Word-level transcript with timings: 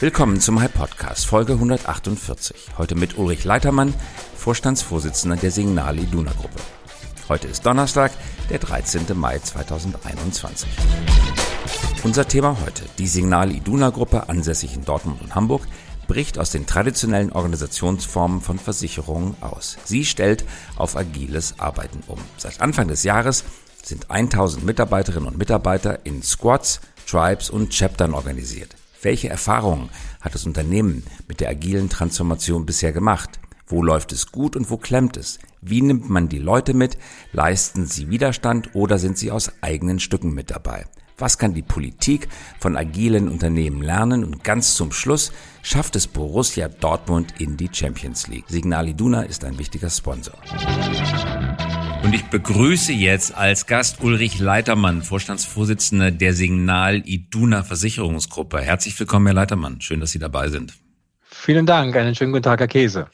Willkommen 0.00 0.38
zum 0.40 0.60
High 0.60 0.72
Podcast, 0.72 1.26
Folge 1.26 1.54
148. 1.54 2.54
Heute 2.78 2.94
mit 2.94 3.18
Ulrich 3.18 3.42
Leitermann, 3.42 3.92
Vorstandsvorsitzender 4.36 5.36
der 5.36 5.50
Signal 5.50 5.98
Iduna 5.98 6.30
Gruppe. 6.30 6.60
Heute 7.28 7.48
ist 7.48 7.66
Donnerstag, 7.66 8.12
der 8.48 8.60
13. 8.60 9.06
Mai 9.14 9.40
2021. 9.40 10.68
Unser 12.04 12.28
Thema 12.28 12.58
heute, 12.64 12.84
die 12.98 13.08
Signal 13.08 13.50
Iduna 13.50 13.90
Gruppe, 13.90 14.28
ansässig 14.28 14.76
in 14.76 14.84
Dortmund 14.84 15.20
und 15.20 15.34
Hamburg, 15.34 15.66
bricht 16.06 16.38
aus 16.38 16.52
den 16.52 16.66
traditionellen 16.66 17.32
Organisationsformen 17.32 18.40
von 18.40 18.60
Versicherungen 18.60 19.34
aus. 19.40 19.78
Sie 19.82 20.04
stellt 20.04 20.44
auf 20.76 20.96
agiles 20.96 21.58
Arbeiten 21.58 22.04
um. 22.06 22.20
Seit 22.36 22.60
Anfang 22.60 22.86
des 22.86 23.02
Jahres 23.02 23.42
sind 23.82 24.12
1000 24.12 24.64
Mitarbeiterinnen 24.64 25.26
und 25.28 25.38
Mitarbeiter 25.38 26.06
in 26.06 26.22
Squads, 26.22 26.82
Tribes 27.04 27.50
und 27.50 27.70
Chaptern 27.76 28.14
organisiert. 28.14 28.76
Welche 29.00 29.28
Erfahrungen 29.28 29.90
hat 30.20 30.34
das 30.34 30.44
Unternehmen 30.44 31.04
mit 31.28 31.40
der 31.40 31.50
agilen 31.50 31.88
Transformation 31.88 32.66
bisher 32.66 32.92
gemacht? 32.92 33.38
Wo 33.66 33.82
läuft 33.82 34.12
es 34.12 34.32
gut 34.32 34.56
und 34.56 34.70
wo 34.70 34.76
klemmt 34.76 35.16
es? 35.16 35.38
Wie 35.60 35.82
nimmt 35.82 36.08
man 36.08 36.28
die 36.28 36.38
Leute 36.38 36.74
mit? 36.74 36.98
Leisten 37.32 37.86
sie 37.86 38.10
Widerstand 38.10 38.74
oder 38.74 38.98
sind 38.98 39.16
sie 39.16 39.30
aus 39.30 39.52
eigenen 39.60 40.00
Stücken 40.00 40.34
mit 40.34 40.50
dabei? 40.50 40.86
Was 41.16 41.38
kann 41.38 41.54
die 41.54 41.62
Politik 41.62 42.28
von 42.58 42.76
agilen 42.76 43.28
Unternehmen 43.28 43.82
lernen? 43.82 44.24
Und 44.24 44.42
ganz 44.42 44.74
zum 44.74 44.90
Schluss 44.90 45.32
schafft 45.62 45.94
es 45.96 46.06
Borussia 46.06 46.68
Dortmund 46.68 47.34
in 47.38 47.56
die 47.56 47.68
Champions 47.70 48.26
League. 48.28 48.46
Signal 48.48 48.88
Iduna 48.88 49.22
ist 49.22 49.44
ein 49.44 49.58
wichtiger 49.58 49.90
Sponsor. 49.90 50.34
Und 52.02 52.14
ich 52.14 52.24
begrüße 52.24 52.92
jetzt 52.92 53.34
als 53.34 53.66
Gast 53.66 54.02
Ulrich 54.02 54.38
Leitermann, 54.38 55.02
Vorstandsvorsitzender 55.02 56.10
der 56.10 56.32
Signal 56.32 57.02
Iduna 57.04 57.64
Versicherungsgruppe. 57.64 58.60
Herzlich 58.60 58.98
willkommen, 58.98 59.26
Herr 59.26 59.34
Leitermann. 59.34 59.80
Schön, 59.80 60.00
dass 60.00 60.12
Sie 60.12 60.18
dabei 60.18 60.48
sind. 60.48 60.74
Vielen 61.24 61.66
Dank. 61.66 61.94
Einen 61.96 62.14
schönen 62.14 62.32
guten 62.32 62.44
Tag, 62.44 62.60
Herr 62.60 62.68
Käse. 62.68 63.08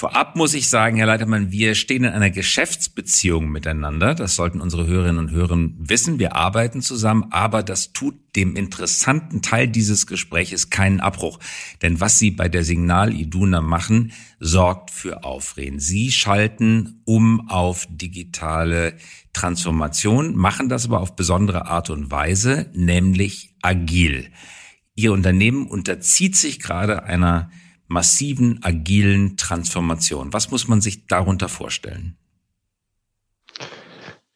Vorab 0.00 0.36
muss 0.36 0.54
ich 0.54 0.68
sagen, 0.68 0.96
Herr 0.96 1.08
Leitermann, 1.08 1.50
wir 1.50 1.74
stehen 1.74 2.04
in 2.04 2.12
einer 2.12 2.30
Geschäftsbeziehung 2.30 3.50
miteinander. 3.50 4.14
Das 4.14 4.36
sollten 4.36 4.60
unsere 4.60 4.86
Hörerinnen 4.86 5.18
und 5.18 5.32
Hörer 5.32 5.58
wissen. 5.76 6.20
Wir 6.20 6.36
arbeiten 6.36 6.82
zusammen, 6.82 7.24
aber 7.32 7.64
das 7.64 7.92
tut 7.92 8.14
dem 8.36 8.54
interessanten 8.54 9.42
Teil 9.42 9.66
dieses 9.66 10.06
Gespräches 10.06 10.70
keinen 10.70 11.00
Abbruch. 11.00 11.40
Denn 11.82 12.00
was 12.00 12.16
Sie 12.16 12.30
bei 12.30 12.48
der 12.48 12.62
Signal 12.62 13.12
Iduna 13.12 13.60
machen, 13.60 14.12
sorgt 14.38 14.92
für 14.92 15.24
Aufreden. 15.24 15.80
Sie 15.80 16.12
schalten 16.12 17.02
um 17.04 17.48
auf 17.48 17.88
digitale 17.90 18.96
Transformation, 19.32 20.36
machen 20.36 20.68
das 20.68 20.84
aber 20.84 21.00
auf 21.00 21.16
besondere 21.16 21.66
Art 21.66 21.90
und 21.90 22.12
Weise, 22.12 22.70
nämlich 22.72 23.56
agil. 23.62 24.30
Ihr 24.94 25.12
Unternehmen 25.12 25.66
unterzieht 25.66 26.36
sich 26.36 26.60
gerade 26.60 27.02
einer 27.02 27.50
massiven, 27.88 28.62
agilen 28.62 29.36
Transformation. 29.36 30.32
Was 30.32 30.50
muss 30.50 30.68
man 30.68 30.80
sich 30.80 31.06
darunter 31.06 31.48
vorstellen? 31.48 32.16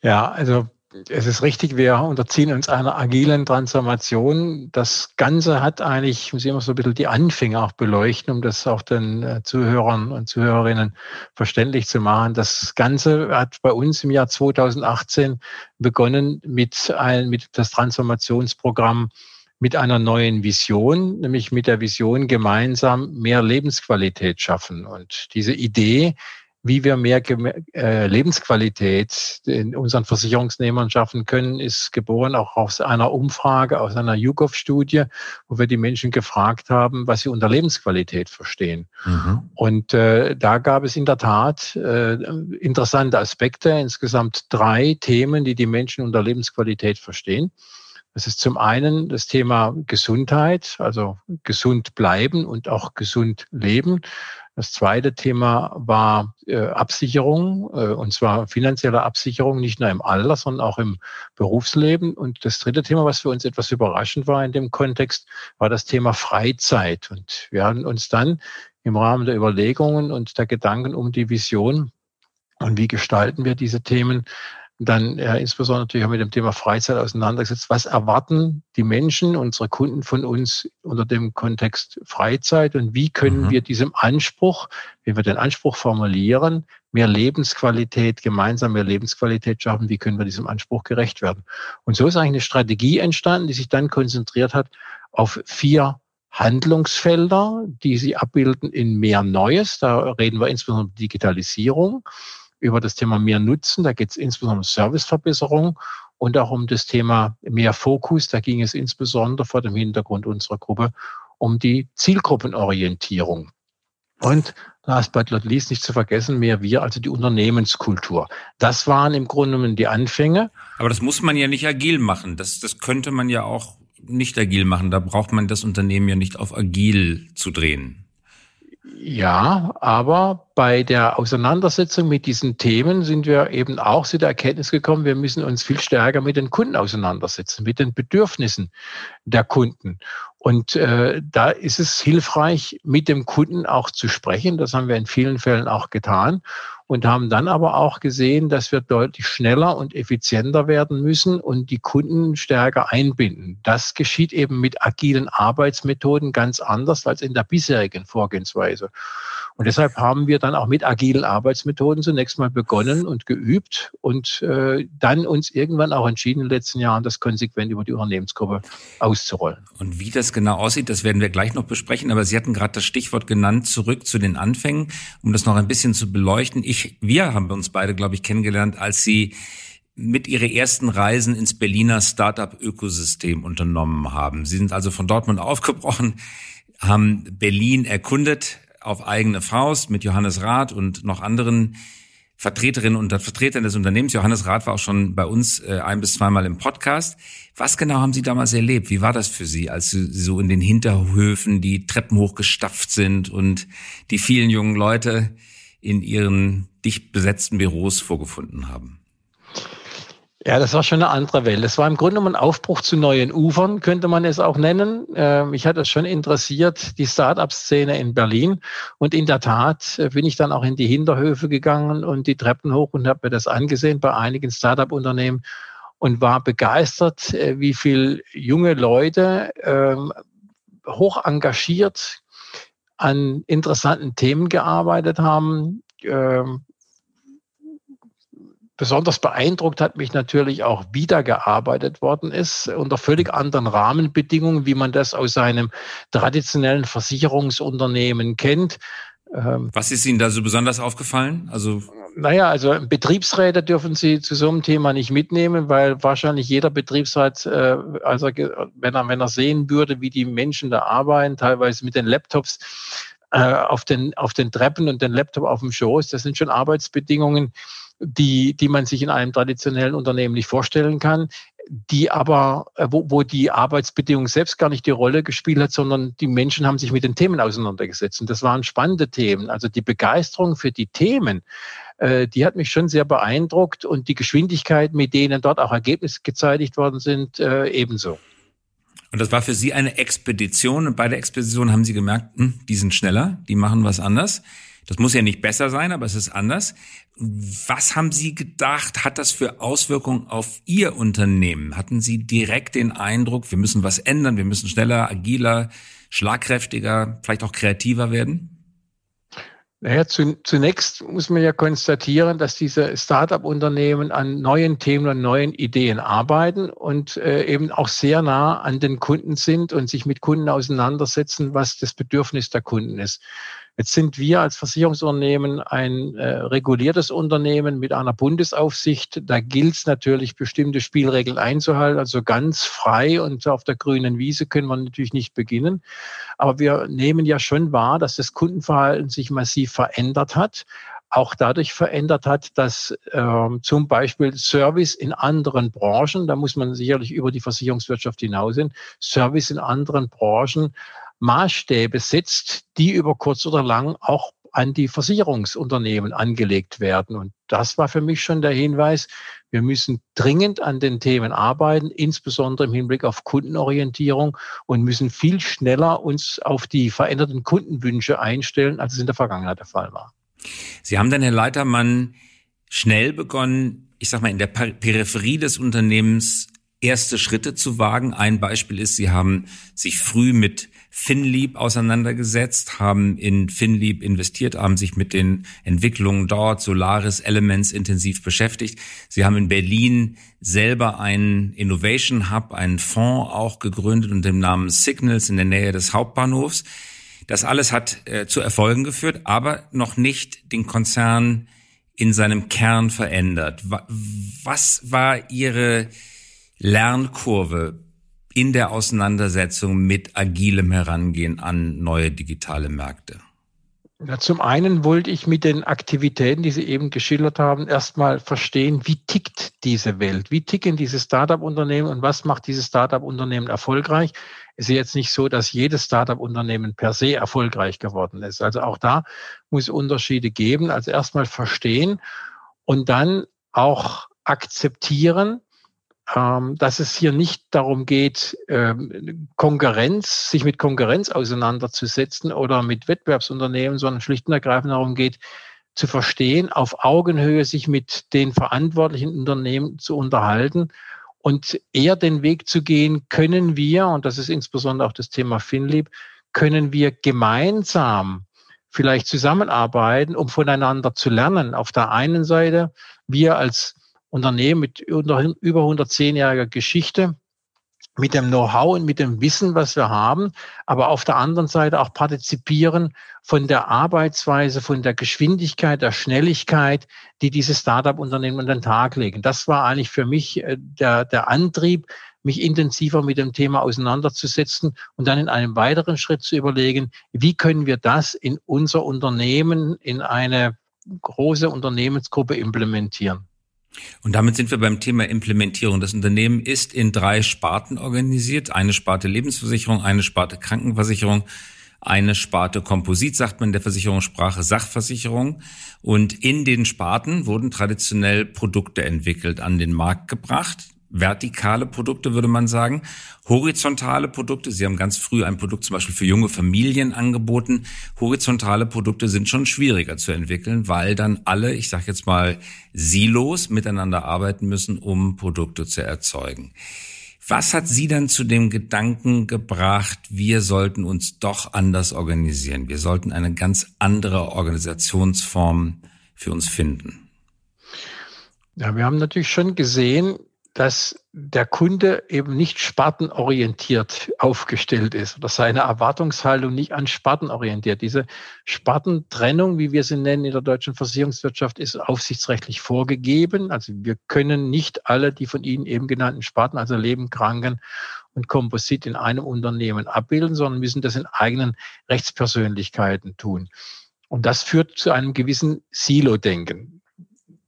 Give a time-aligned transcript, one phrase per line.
[0.03, 0.67] Ja, also
[1.08, 4.69] es ist richtig, wir unterziehen uns einer agilen Transformation.
[4.73, 8.42] Das Ganze hat eigentlich, muss ich immer so ein bisschen die Anfänge auch beleuchten, um
[8.42, 10.95] das auch den äh, Zuhörern und Zuhörerinnen
[11.34, 12.34] verständlich zu machen.
[12.34, 15.41] Das Ganze hat bei uns im Jahr 2018
[15.78, 19.08] begonnen mit, ein, mit das Transformationsprogramm
[19.62, 24.86] mit einer neuen Vision, nämlich mit der Vision gemeinsam mehr Lebensqualität schaffen.
[24.86, 26.17] Und diese Idee,
[26.64, 27.23] wie wir mehr
[27.73, 34.17] äh, Lebensqualität in unseren Versicherungsnehmern schaffen können, ist geboren auch aus einer Umfrage, aus einer
[34.17, 35.05] YouGov-Studie,
[35.46, 38.89] wo wir die Menschen gefragt haben, was sie unter Lebensqualität verstehen.
[39.05, 39.48] Mhm.
[39.55, 45.55] Und äh, da gab es in der Tat äh, interessante Aspekte, insgesamt drei Themen, die
[45.55, 47.52] die Menschen unter Lebensqualität verstehen.
[48.14, 54.00] Das ist zum einen das Thema Gesundheit, also gesund bleiben und auch gesund leben.
[54.55, 60.36] Das zweite Thema war äh, Absicherung, äh, und zwar finanzielle Absicherung, nicht nur im Alter,
[60.36, 60.98] sondern auch im
[61.36, 62.12] Berufsleben.
[62.12, 65.86] Und das dritte Thema, was für uns etwas überraschend war in dem Kontext, war das
[65.86, 67.11] Thema Freizeit.
[67.11, 68.42] Und wir haben uns dann
[68.83, 71.90] im Rahmen der Überlegungen und der Gedanken um die Vision
[72.62, 74.24] und wie gestalten wir diese Themen
[74.84, 77.70] dann ja, insbesondere natürlich auch mit dem Thema Freizeit auseinandergesetzt.
[77.70, 83.42] Was erwarten die Menschen, unsere Kunden von uns unter dem Kontext Freizeit und wie können
[83.42, 83.50] mhm.
[83.50, 84.68] wir diesem Anspruch,
[85.04, 90.46] wenn wir den Anspruch formulieren, mehr Lebensqualität, gemeinsam mehr Lebensqualität schaffen, wie können wir diesem
[90.46, 91.44] Anspruch gerecht werden?
[91.84, 94.68] Und so ist eigentlich eine Strategie entstanden, die sich dann konzentriert hat
[95.12, 96.00] auf vier
[96.30, 99.78] Handlungsfelder, die sie abbilden in mehr Neues.
[99.78, 102.08] Da reden wir insbesondere um Digitalisierung
[102.62, 103.84] über das Thema mehr Nutzen.
[103.84, 105.78] Da geht es insbesondere um Serviceverbesserung
[106.18, 108.28] und auch um das Thema mehr Fokus.
[108.28, 110.92] Da ging es insbesondere vor dem Hintergrund unserer Gruppe
[111.39, 113.50] um die Zielgruppenorientierung.
[114.20, 114.55] Und
[114.86, 118.28] last but not least nicht zu vergessen, mehr wir, also die Unternehmenskultur.
[118.58, 120.52] Das waren im Grunde genommen die Anfänge.
[120.79, 122.36] Aber das muss man ja nicht agil machen.
[122.36, 124.92] Das, das könnte man ja auch nicht agil machen.
[124.92, 128.05] Da braucht man das Unternehmen ja nicht auf agil zu drehen.
[129.05, 134.70] Ja, aber bei der Auseinandersetzung mit diesen Themen sind wir eben auch zu der Erkenntnis
[134.70, 138.70] gekommen, wir müssen uns viel stärker mit den Kunden auseinandersetzen, mit den Bedürfnissen
[139.25, 139.99] der Kunden.
[140.38, 144.56] Und äh, da ist es hilfreich, mit dem Kunden auch zu sprechen.
[144.56, 146.41] Das haben wir in vielen Fällen auch getan
[146.87, 151.70] und haben dann aber auch gesehen, dass wir deutlich schneller und effizienter werden müssen und
[151.70, 153.58] die Kunden stärker einbinden.
[153.62, 158.90] Das geschieht eben mit agilen Arbeitsmethoden ganz anders als in der bisherigen Vorgehensweise.
[159.62, 164.43] Und deshalb haben wir dann auch mit agilen Arbeitsmethoden zunächst mal begonnen und geübt und
[164.43, 168.62] äh, dann uns irgendwann auch entschieden, in den letzten Jahren das konsequent über die Unternehmensgruppe
[168.99, 169.59] auszurollen.
[169.79, 172.11] Und wie das genau aussieht, das werden wir gleich noch besprechen.
[172.11, 174.88] Aber Sie hatten gerade das Stichwort genannt, zurück zu den Anfängen,
[175.23, 176.64] um das noch ein bisschen zu beleuchten.
[176.64, 179.37] Ich, wir haben uns beide, glaube ich, kennengelernt, als Sie
[179.94, 184.44] mit ihre ersten Reisen ins Berliner Startup-Ökosystem unternommen haben.
[184.44, 186.14] Sie sind also von Dortmund aufgebrochen,
[186.81, 191.76] haben Berlin erkundet, auf eigene Faust mit Johannes Rath und noch anderen
[192.37, 194.12] Vertreterinnen und Vertretern des Unternehmens.
[194.12, 197.17] Johannes Rath war auch schon bei uns äh, ein bis zweimal im Podcast.
[197.55, 198.90] Was genau haben Sie damals erlebt?
[198.90, 203.29] Wie war das für Sie, als Sie so in den Hinterhöfen die Treppen hochgestapft sind
[203.29, 203.69] und
[204.11, 205.37] die vielen jungen Leute
[205.81, 209.01] in ihren dicht besetzten Büros vorgefunden haben?
[210.44, 211.62] Ja, das war schon eine andere Welt.
[211.62, 215.06] Es war im Grunde genommen ein Aufbruch zu neuen Ufern, könnte man es auch nennen.
[215.15, 218.61] Ähm, mich hat es schon interessiert, die Start-up-Szene in Berlin.
[218.99, 222.37] Und in der Tat äh, bin ich dann auch in die Hinterhöfe gegangen und die
[222.37, 225.43] Treppen hoch und habe mir das angesehen bei einigen Start-up-Unternehmen
[225.99, 230.12] und war begeistert, äh, wie viel junge Leute ähm,
[230.88, 232.23] hoch engagiert
[232.97, 235.85] an interessanten Themen gearbeitet haben.
[238.82, 244.90] Besonders beeindruckt hat mich natürlich auch wiedergearbeitet worden ist unter völlig anderen Rahmenbedingungen, wie man
[244.90, 245.70] das aus seinem
[246.11, 248.81] traditionellen Versicherungsunternehmen kennt.
[249.32, 251.49] Ähm, Was ist Ihnen da so besonders aufgefallen?
[251.52, 251.81] Also
[252.17, 257.46] naja, also Betriebsräte dürfen Sie zu so einem Thema nicht mitnehmen, weil wahrscheinlich jeder Betriebsrat,
[257.46, 261.94] äh, also wenn er, wenn er sehen würde, wie die Menschen da arbeiten, teilweise mit
[261.94, 262.58] den Laptops
[263.31, 266.50] äh, auf, den, auf den Treppen und den Laptop auf dem Schoß, das sind schon
[266.50, 267.52] Arbeitsbedingungen,
[268.02, 271.28] die, die man sich in einem traditionellen Unternehmen nicht vorstellen kann,
[271.69, 276.14] die aber, äh, wo, wo die Arbeitsbedingungen selbst gar nicht die Rolle gespielt hat, sondern
[276.20, 278.20] die Menschen haben sich mit den Themen auseinandergesetzt.
[278.20, 279.49] Und das waren spannende Themen.
[279.49, 281.43] Also die Begeisterung für die Themen,
[281.99, 286.20] äh, die hat mich schon sehr beeindruckt und die Geschwindigkeit, mit denen dort auch Ergebnisse
[286.22, 288.19] gezeitigt worden sind, äh, ebenso.
[289.12, 290.87] Und das war für Sie eine Expedition.
[290.87, 294.43] Und bei der Expedition haben Sie gemerkt, hm, die sind schneller, die machen was anders.
[294.87, 296.75] Das muss ja nicht besser sein, aber es ist anders.
[297.17, 301.76] Was haben Sie gedacht, hat das für Auswirkungen auf Ihr Unternehmen?
[301.76, 305.70] Hatten Sie direkt den Eindruck, wir müssen was ändern, wir müssen schneller, agiler,
[306.11, 308.52] schlagkräftiger, vielleicht auch kreativer werden?
[309.84, 315.52] Naja, zu, zunächst muss man ja konstatieren, dass diese Start-up-Unternehmen an neuen Themen und neuen
[315.52, 320.20] Ideen arbeiten und äh, eben auch sehr nah an den Kunden sind und sich mit
[320.20, 323.23] Kunden auseinandersetzen, was das Bedürfnis der Kunden ist.
[323.79, 329.23] Jetzt sind wir als Versicherungsunternehmen ein äh, reguliertes Unternehmen mit einer Bundesaufsicht.
[329.25, 331.99] Da gilt es natürlich, bestimmte Spielregeln einzuhalten.
[331.99, 335.83] Also ganz frei und auf der grünen Wiese können wir natürlich nicht beginnen.
[336.37, 340.65] Aber wir nehmen ja schon wahr, dass das Kundenverhalten sich massiv verändert hat
[341.15, 346.75] auch dadurch verändert hat, dass äh, zum Beispiel Service in anderen Branchen, da muss man
[346.75, 350.75] sicherlich über die Versicherungswirtschaft hinaus hin, Service in anderen Branchen
[351.23, 357.17] Maßstäbe setzt, die über kurz oder lang auch an die Versicherungsunternehmen angelegt werden.
[357.17, 359.07] Und das war für mich schon der Hinweis,
[359.51, 364.37] wir müssen dringend an den Themen arbeiten, insbesondere im Hinblick auf Kundenorientierung
[364.67, 369.59] und müssen viel schneller uns auf die veränderten Kundenwünsche einstellen, als es in der Vergangenheit
[369.59, 370.13] der Fall war.
[370.83, 372.15] Sie haben dann, Herr Leitermann,
[372.69, 376.49] schnell begonnen, ich sag mal, in der Peripherie des Unternehmens
[376.81, 378.13] erste Schritte zu wagen.
[378.13, 384.77] Ein Beispiel ist, Sie haben sich früh mit Finlieb auseinandergesetzt, haben in Finlieb investiert, haben
[384.77, 388.79] sich mit den Entwicklungen dort, Solaris Elements intensiv beschäftigt.
[389.09, 394.69] Sie haben in Berlin selber einen Innovation Hub, einen Fonds auch gegründet und den Namen
[394.69, 396.65] Signals in der Nähe des Hauptbahnhofs.
[397.27, 401.49] Das alles hat äh, zu Erfolgen geführt, aber noch nicht den Konzern
[401.97, 403.62] in seinem Kern verändert.
[403.65, 405.88] Was war Ihre
[406.59, 407.83] Lernkurve
[408.35, 413.19] in der Auseinandersetzung mit agilem Herangehen an neue digitale Märkte?
[414.05, 418.81] Ja, zum einen wollte ich mit den Aktivitäten, die Sie eben geschildert haben, erstmal verstehen,
[418.85, 420.33] wie tickt diese Welt?
[420.33, 424.12] Wie ticken diese Startup-Unternehmen und was macht dieses Startup-Unternehmen erfolgreich?
[424.57, 428.43] Es ist jetzt nicht so, dass jedes Startup-Unternehmen per se erfolgreich geworden ist.
[428.43, 429.05] Also auch da
[429.51, 430.71] muss es Unterschiede geben.
[430.71, 432.01] Also erstmal verstehen
[432.65, 435.43] und dann auch akzeptieren,
[436.14, 443.78] dass es hier nicht darum geht, ähm, Konkurrenz, sich mit Konkurrenz auseinanderzusetzen oder mit Wettbewerbsunternehmen,
[443.78, 445.19] sondern schlicht und ergreifend darum geht,
[445.75, 450.69] zu verstehen, auf Augenhöhe sich mit den verantwortlichen Unternehmen zu unterhalten
[451.19, 455.38] und eher den Weg zu gehen, können wir, und das ist insbesondere auch das Thema
[455.38, 455.88] FinLib,
[456.33, 458.26] können wir gemeinsam
[458.69, 461.54] vielleicht zusammenarbeiten, um voneinander zu lernen.
[461.54, 462.73] Auf der einen Seite,
[463.07, 463.76] wir als
[464.12, 467.16] Unternehmen mit über 110-jähriger Geschichte,
[467.99, 470.33] mit dem Know-how und mit dem Wissen, was wir haben,
[470.66, 476.87] aber auf der anderen Seite auch partizipieren von der Arbeitsweise, von der Geschwindigkeit, der Schnelligkeit,
[477.23, 479.23] die diese Startup-Unternehmen an den Tag legen.
[479.23, 481.87] Das war eigentlich für mich äh, der, der Antrieb,
[482.23, 487.35] mich intensiver mit dem Thema auseinanderzusetzen und dann in einem weiteren Schritt zu überlegen, wie
[487.35, 490.57] können wir das in unser Unternehmen, in eine
[491.00, 493.26] große Unternehmensgruppe implementieren.
[494.02, 495.81] Und damit sind wir beim Thema Implementierung.
[495.81, 498.55] Das Unternehmen ist in drei Sparten organisiert.
[498.55, 501.25] Eine Sparte Lebensversicherung, eine Sparte Krankenversicherung,
[501.81, 505.43] eine Sparte Komposit, sagt man in der Versicherungssprache Sachversicherung.
[505.83, 512.28] Und in den Sparten wurden traditionell Produkte entwickelt, an den Markt gebracht vertikale Produkte, würde
[512.28, 512.82] man sagen.
[513.26, 517.64] Horizontale Produkte, Sie haben ganz früh ein Produkt zum Beispiel für junge Familien angeboten.
[517.99, 522.38] Horizontale Produkte sind schon schwieriger zu entwickeln, weil dann alle, ich sage jetzt mal,
[522.72, 526.52] Silos miteinander arbeiten müssen, um Produkte zu erzeugen.
[527.26, 532.68] Was hat Sie dann zu dem Gedanken gebracht, wir sollten uns doch anders organisieren?
[532.68, 535.82] Wir sollten eine ganz andere Organisationsform
[536.14, 537.08] für uns finden.
[538.56, 540.18] Ja, wir haben natürlich schon gesehen,
[540.54, 547.80] dass der Kunde eben nicht spartenorientiert aufgestellt ist oder seine Erwartungshaltung nicht an Sparten orientiert.
[547.80, 548.06] Diese
[548.44, 553.50] Spartentrennung, wie wir sie nennen in der deutschen Versicherungswirtschaft, ist aufsichtsrechtlich vorgegeben.
[553.50, 557.61] Also wir können nicht alle die von Ihnen eben genannten Sparten, also Leben, Kranken
[558.12, 561.56] und Komposit in einem Unternehmen abbilden, sondern müssen das in eigenen
[561.88, 563.49] Rechtspersönlichkeiten tun.
[564.09, 566.82] Und das führt zu einem gewissen Silo-Denken.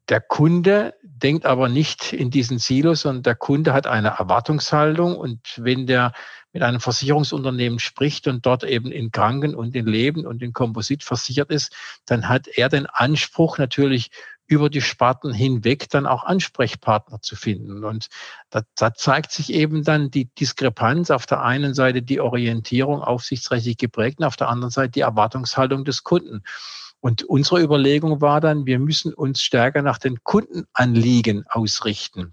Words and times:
Der 0.08 0.22
Kunde 0.22 0.94
denkt 1.16 1.46
aber 1.46 1.68
nicht 1.68 2.12
in 2.12 2.30
diesen 2.30 2.58
Silos, 2.58 3.02
sondern 3.02 3.22
der 3.22 3.34
Kunde 3.36 3.72
hat 3.72 3.86
eine 3.86 4.08
Erwartungshaltung 4.18 5.16
und 5.16 5.40
wenn 5.56 5.86
der 5.86 6.12
mit 6.52 6.62
einem 6.62 6.80
Versicherungsunternehmen 6.80 7.80
spricht 7.80 8.28
und 8.28 8.46
dort 8.46 8.62
eben 8.62 8.92
in 8.92 9.10
Kranken 9.10 9.54
und 9.54 9.74
in 9.74 9.86
Leben 9.86 10.24
und 10.24 10.40
in 10.40 10.52
Komposit 10.52 11.02
versichert 11.02 11.50
ist, 11.50 11.74
dann 12.06 12.28
hat 12.28 12.46
er 12.46 12.68
den 12.68 12.86
Anspruch 12.86 13.58
natürlich 13.58 14.10
über 14.46 14.68
die 14.68 14.82
Sparten 14.82 15.32
hinweg 15.32 15.88
dann 15.90 16.06
auch 16.06 16.24
Ansprechpartner 16.24 17.20
zu 17.22 17.34
finden. 17.34 17.84
Und 17.84 18.08
da, 18.50 18.62
da 18.76 18.94
zeigt 18.94 19.32
sich 19.32 19.52
eben 19.52 19.84
dann 19.84 20.10
die 20.10 20.26
Diskrepanz. 20.26 21.10
Auf 21.10 21.26
der 21.26 21.42
einen 21.42 21.74
Seite 21.74 22.02
die 22.02 22.20
Orientierung 22.20 23.00
aufsichtsrechtlich 23.00 23.78
geprägt 23.78 24.18
und 24.18 24.26
auf 24.26 24.36
der 24.36 24.48
anderen 24.48 24.70
Seite 24.70 24.92
die 24.92 25.00
Erwartungshaltung 25.00 25.84
des 25.84 26.04
Kunden. 26.04 26.42
Und 27.04 27.22
unsere 27.22 27.60
Überlegung 27.60 28.22
war 28.22 28.40
dann, 28.40 28.64
wir 28.64 28.78
müssen 28.78 29.12
uns 29.12 29.42
stärker 29.42 29.82
nach 29.82 29.98
den 29.98 30.24
Kundenanliegen 30.24 31.44
ausrichten. 31.50 32.32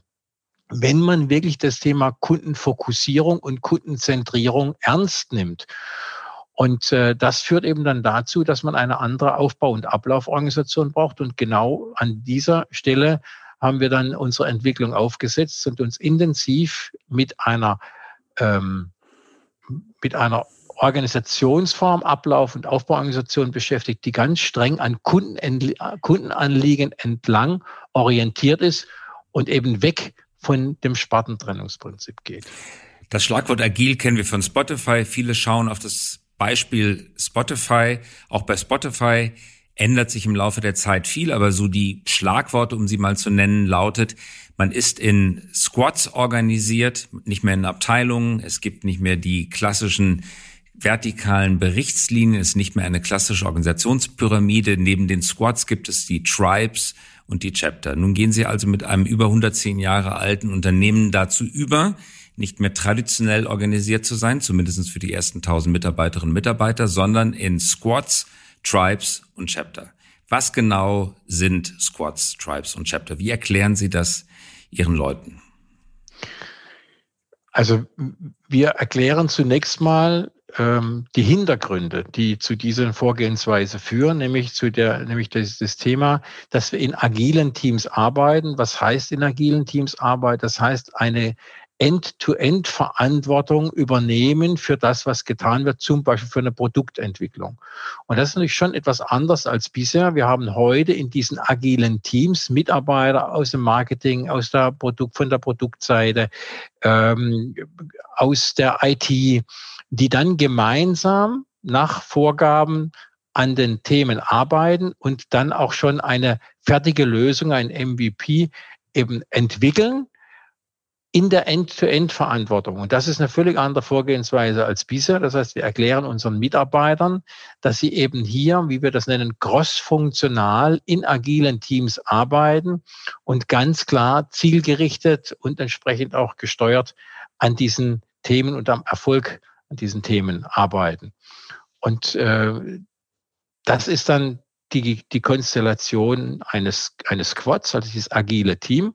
Wenn 0.70 1.02
man 1.02 1.30
wirklich 1.30 1.58
das 1.58 1.82
Thema 1.82 2.16
Kundenfokussierung 2.22 3.40
und 3.40 3.60
Kundenzentrierung 3.60 4.76
ernst 4.80 5.34
nimmt. 5.34 5.66
Und 6.54 6.94
äh, 6.94 7.18
das 7.18 7.42
führt 7.42 7.66
eben 7.66 7.84
dann 7.84 8.02
dazu, 8.02 8.46
dass 8.46 8.64
man 8.64 8.76
eine 8.76 9.02
andere 9.02 9.36
Aufbau- 9.36 9.74
und 9.74 9.88
Ablauforganisation 9.88 10.94
braucht. 10.94 11.20
Und 11.20 11.36
genau 11.36 11.92
an 11.98 12.24
dieser 12.24 12.66
Stelle 12.72 13.20
haben 13.60 13.82
wir 13.82 13.90
dann 13.90 14.16
unsere 14.16 14.48
Entwicklung 14.48 14.94
aufgesetzt 14.94 15.68
und 15.68 15.82
uns 15.82 15.98
intensiv 15.98 16.94
mit 17.10 17.38
einer 17.42 17.78
ähm, 18.38 18.92
mit 20.02 20.16
einer 20.16 20.46
Organisationsform, 20.82 22.02
Ablauf 22.02 22.56
und 22.56 22.66
Aufbauorganisation 22.66 23.52
beschäftigt, 23.52 24.04
die 24.04 24.12
ganz 24.12 24.40
streng 24.40 24.80
an 24.80 24.98
Kundenanliegen 25.04 26.92
entlang 26.98 27.64
orientiert 27.94 28.62
ist 28.62 28.88
und 29.32 29.48
eben 29.48 29.84
weg 29.84 30.16
von 30.40 30.80
dem 30.84 30.96
Spartentrennungsprinzip 30.96 32.24
geht. 32.24 32.48
Das 33.12 33.24
Schlagwort 33.24 33.62
agil 33.62 33.96
kennen 33.96 34.18
wir 34.18 34.26
von 34.26 34.42
Spotify. 34.42 35.06
Viele 35.06 35.36
schauen 35.36 35.70
auf 35.70 35.78
das 35.78 36.22
Beispiel 36.40 37.14
Spotify. 37.16 38.00
Auch 38.30 38.42
bei 38.42 38.58
Spotify 38.58 39.34
ändert 39.76 40.10
sich 40.10 40.26
im 40.26 40.36
Laufe 40.36 40.62
der 40.62 40.74
Zeit 40.74 41.06
viel, 41.06 41.32
aber 41.32 41.52
so 41.52 41.68
die 41.68 42.02
Schlagworte, 42.08 42.76
um 42.76 42.88
sie 42.88 42.98
mal 42.98 43.16
zu 43.18 43.30
nennen, 43.30 43.68
lautet, 43.68 44.16
man 44.58 44.72
ist 44.72 45.00
in 45.00 45.48
Squads 45.54 46.14
organisiert, 46.14 47.08
nicht 47.24 47.44
mehr 47.44 47.54
in 47.54 47.66
Abteilungen. 47.66 48.40
Es 48.40 48.62
gibt 48.62 48.84
nicht 48.84 49.00
mehr 49.00 49.16
die 49.16 49.48
klassischen 49.50 50.24
vertikalen 50.84 51.60
Berichtslinien 51.60 52.42
ist 52.42 52.56
nicht 52.56 52.76
mehr 52.76 52.86
eine 52.86 53.02
klassische 53.02 53.46
Organisationspyramide. 53.46 54.78
Neben 54.78 55.08
den 55.08 55.22
Squads 55.22 55.68
gibt 55.68 55.90
es 55.90 56.06
die 56.06 56.24
Tribes 56.24 56.96
und 57.28 57.44
die 57.44 57.54
Chapter. 57.54 57.96
Nun 57.96 58.14
gehen 58.14 58.32
Sie 58.32 58.46
also 58.46 58.68
mit 58.68 58.84
einem 58.84 59.06
über 59.06 59.26
110 59.26 59.80
Jahre 59.80 60.16
alten 60.16 60.52
Unternehmen 60.52 61.12
dazu 61.12 61.46
über, 61.46 61.96
nicht 62.36 62.60
mehr 62.60 62.74
traditionell 62.74 63.48
organisiert 63.48 64.06
zu 64.06 64.16
sein, 64.16 64.42
zumindest 64.42 64.90
für 64.90 65.00
die 65.00 65.14
ersten 65.14 65.40
1000 65.40 65.72
Mitarbeiterinnen 65.72 66.32
und 66.32 66.34
Mitarbeiter, 66.34 66.88
sondern 66.88 67.34
in 67.34 67.60
Squads, 67.60 68.26
Tribes 68.64 69.24
und 69.36 69.48
Chapter. 69.48 69.92
Was 70.30 70.54
genau 70.54 71.16
sind 71.28 71.74
Squads, 71.80 72.38
Tribes 72.38 72.76
und 72.76 72.86
Chapter? 72.86 73.20
Wie 73.20 73.30
erklären 73.30 73.76
Sie 73.76 73.90
das 73.90 74.26
Ihren 74.70 74.96
Leuten? 74.96 75.42
Also 77.52 77.86
wir 78.48 78.70
erklären 78.70 79.28
zunächst 79.28 79.82
mal, 79.82 80.32
ähm, 80.58 81.06
die 81.16 81.24
Hintergründe, 81.24 82.04
die 82.04 82.38
zu 82.38 82.56
dieser 82.56 82.94
Vorgehensweise 82.94 83.80
führen, 83.80 84.18
nämlich 84.18 84.54
zu 84.54 84.72
der, 84.72 85.00
nämlich 85.00 85.30
das, 85.30 85.58
das 85.58 85.78
Thema, 85.78 86.22
dass 86.50 86.72
wir 86.72 86.80
in 86.80 86.96
agilen 86.96 87.54
Teams 87.54 87.88
arbeiten. 87.88 88.58
Was 88.58 88.82
heißt 88.82 89.12
in 89.12 89.24
agilen 89.24 89.66
Teams 89.66 90.00
arbeiten? 90.00 90.42
Das 90.42 90.60
heißt, 90.60 90.96
eine 90.96 91.36
End-to-End-Verantwortung 91.82 93.72
übernehmen 93.72 94.58
für 94.58 94.78
das, 94.78 95.08
was 95.08 95.26
getan 95.26 95.66
wird, 95.66 95.82
zum 95.82 96.04
Beispiel 96.04 96.30
für 96.30 96.40
eine 96.40 96.52
Produktentwicklung. 96.52 97.60
Und 98.06 98.18
das 98.18 98.30
ist 98.30 98.36
natürlich 98.36 98.54
schon 98.54 98.76
etwas 98.76 99.02
anders 99.02 99.48
als 99.48 99.68
bisher. 99.68 100.14
Wir 100.14 100.28
haben 100.28 100.54
heute 100.54 100.94
in 100.94 101.10
diesen 101.10 101.40
agilen 101.40 102.04
Teams 102.04 102.52
Mitarbeiter 102.52 103.34
aus 103.34 103.50
dem 103.50 103.62
Marketing, 103.62 104.30
aus 104.30 104.52
der 104.52 104.72
Produkt, 104.72 105.18
von 105.18 105.32
der 105.32 105.40
Produktseite, 105.40 106.30
ähm, 106.84 107.56
aus 108.16 108.54
der 108.54 108.78
IT, 108.84 109.10
die 109.10 110.10
dann 110.10 110.38
gemeinsam 110.38 111.48
nach 111.64 112.04
Vorgaben 112.04 112.92
an 113.34 113.56
den 113.56 113.82
Themen 113.82 114.20
arbeiten 114.20 114.94
und 115.00 115.34
dann 115.34 115.52
auch 115.52 115.74
schon 115.74 116.00
eine 116.00 116.40
fertige 116.62 117.06
Lösung, 117.06 117.54
ein 117.54 117.70
MVP 117.70 118.52
eben 118.94 119.24
entwickeln 119.32 120.06
in 121.14 121.30
der 121.30 121.48
End-to-End-Verantwortung. 121.48 122.80
Und 122.80 122.94
das 122.94 123.10
ist 123.10 123.20
eine 123.20 123.28
völlig 123.28 123.58
andere 123.58 123.82
Vorgehensweise 123.82 124.66
als 124.66 124.86
bisher. 124.86 125.20
Das 125.20 125.36
heißt, 125.36 125.56
wir 125.56 125.64
erklären 125.64 126.06
unseren 126.06 126.40
Mitarbeitern, 126.40 127.24
dass 127.60 127.80
sie 127.80 127.94
eben 127.94 128.24
hier, 128.24 128.64
wie 128.70 128.82
wir 128.82 128.92
das 128.92 129.08
nennen, 129.08 129.38
cross-funktional 129.40 130.82
in 130.86 131.04
agilen 131.04 131.60
Teams 131.60 132.00
arbeiten 132.00 132.84
und 133.26 133.50
ganz 133.50 133.86
klar 133.86 134.30
zielgerichtet 134.30 135.36
und 135.40 135.60
entsprechend 135.60 136.16
auch 136.16 136.38
gesteuert 136.38 136.96
an 137.38 137.58
diesen 137.58 138.04
Themen 138.24 138.56
und 138.56 138.70
am 138.70 138.84
Erfolg 138.90 139.42
an 139.70 139.76
diesen 139.76 140.04
Themen 140.04 140.46
arbeiten. 140.46 141.12
Und 141.82 142.16
äh, 142.16 142.80
das 143.66 143.88
ist 143.90 144.08
dann 144.08 144.40
die, 144.72 145.04
die 145.12 145.22
Konstellation 145.22 146.42
eines, 146.48 146.96
eines 147.06 147.32
Squads, 147.32 147.76
also 147.76 147.86
dieses 147.90 148.12
agile 148.12 148.58
Team. 148.58 148.94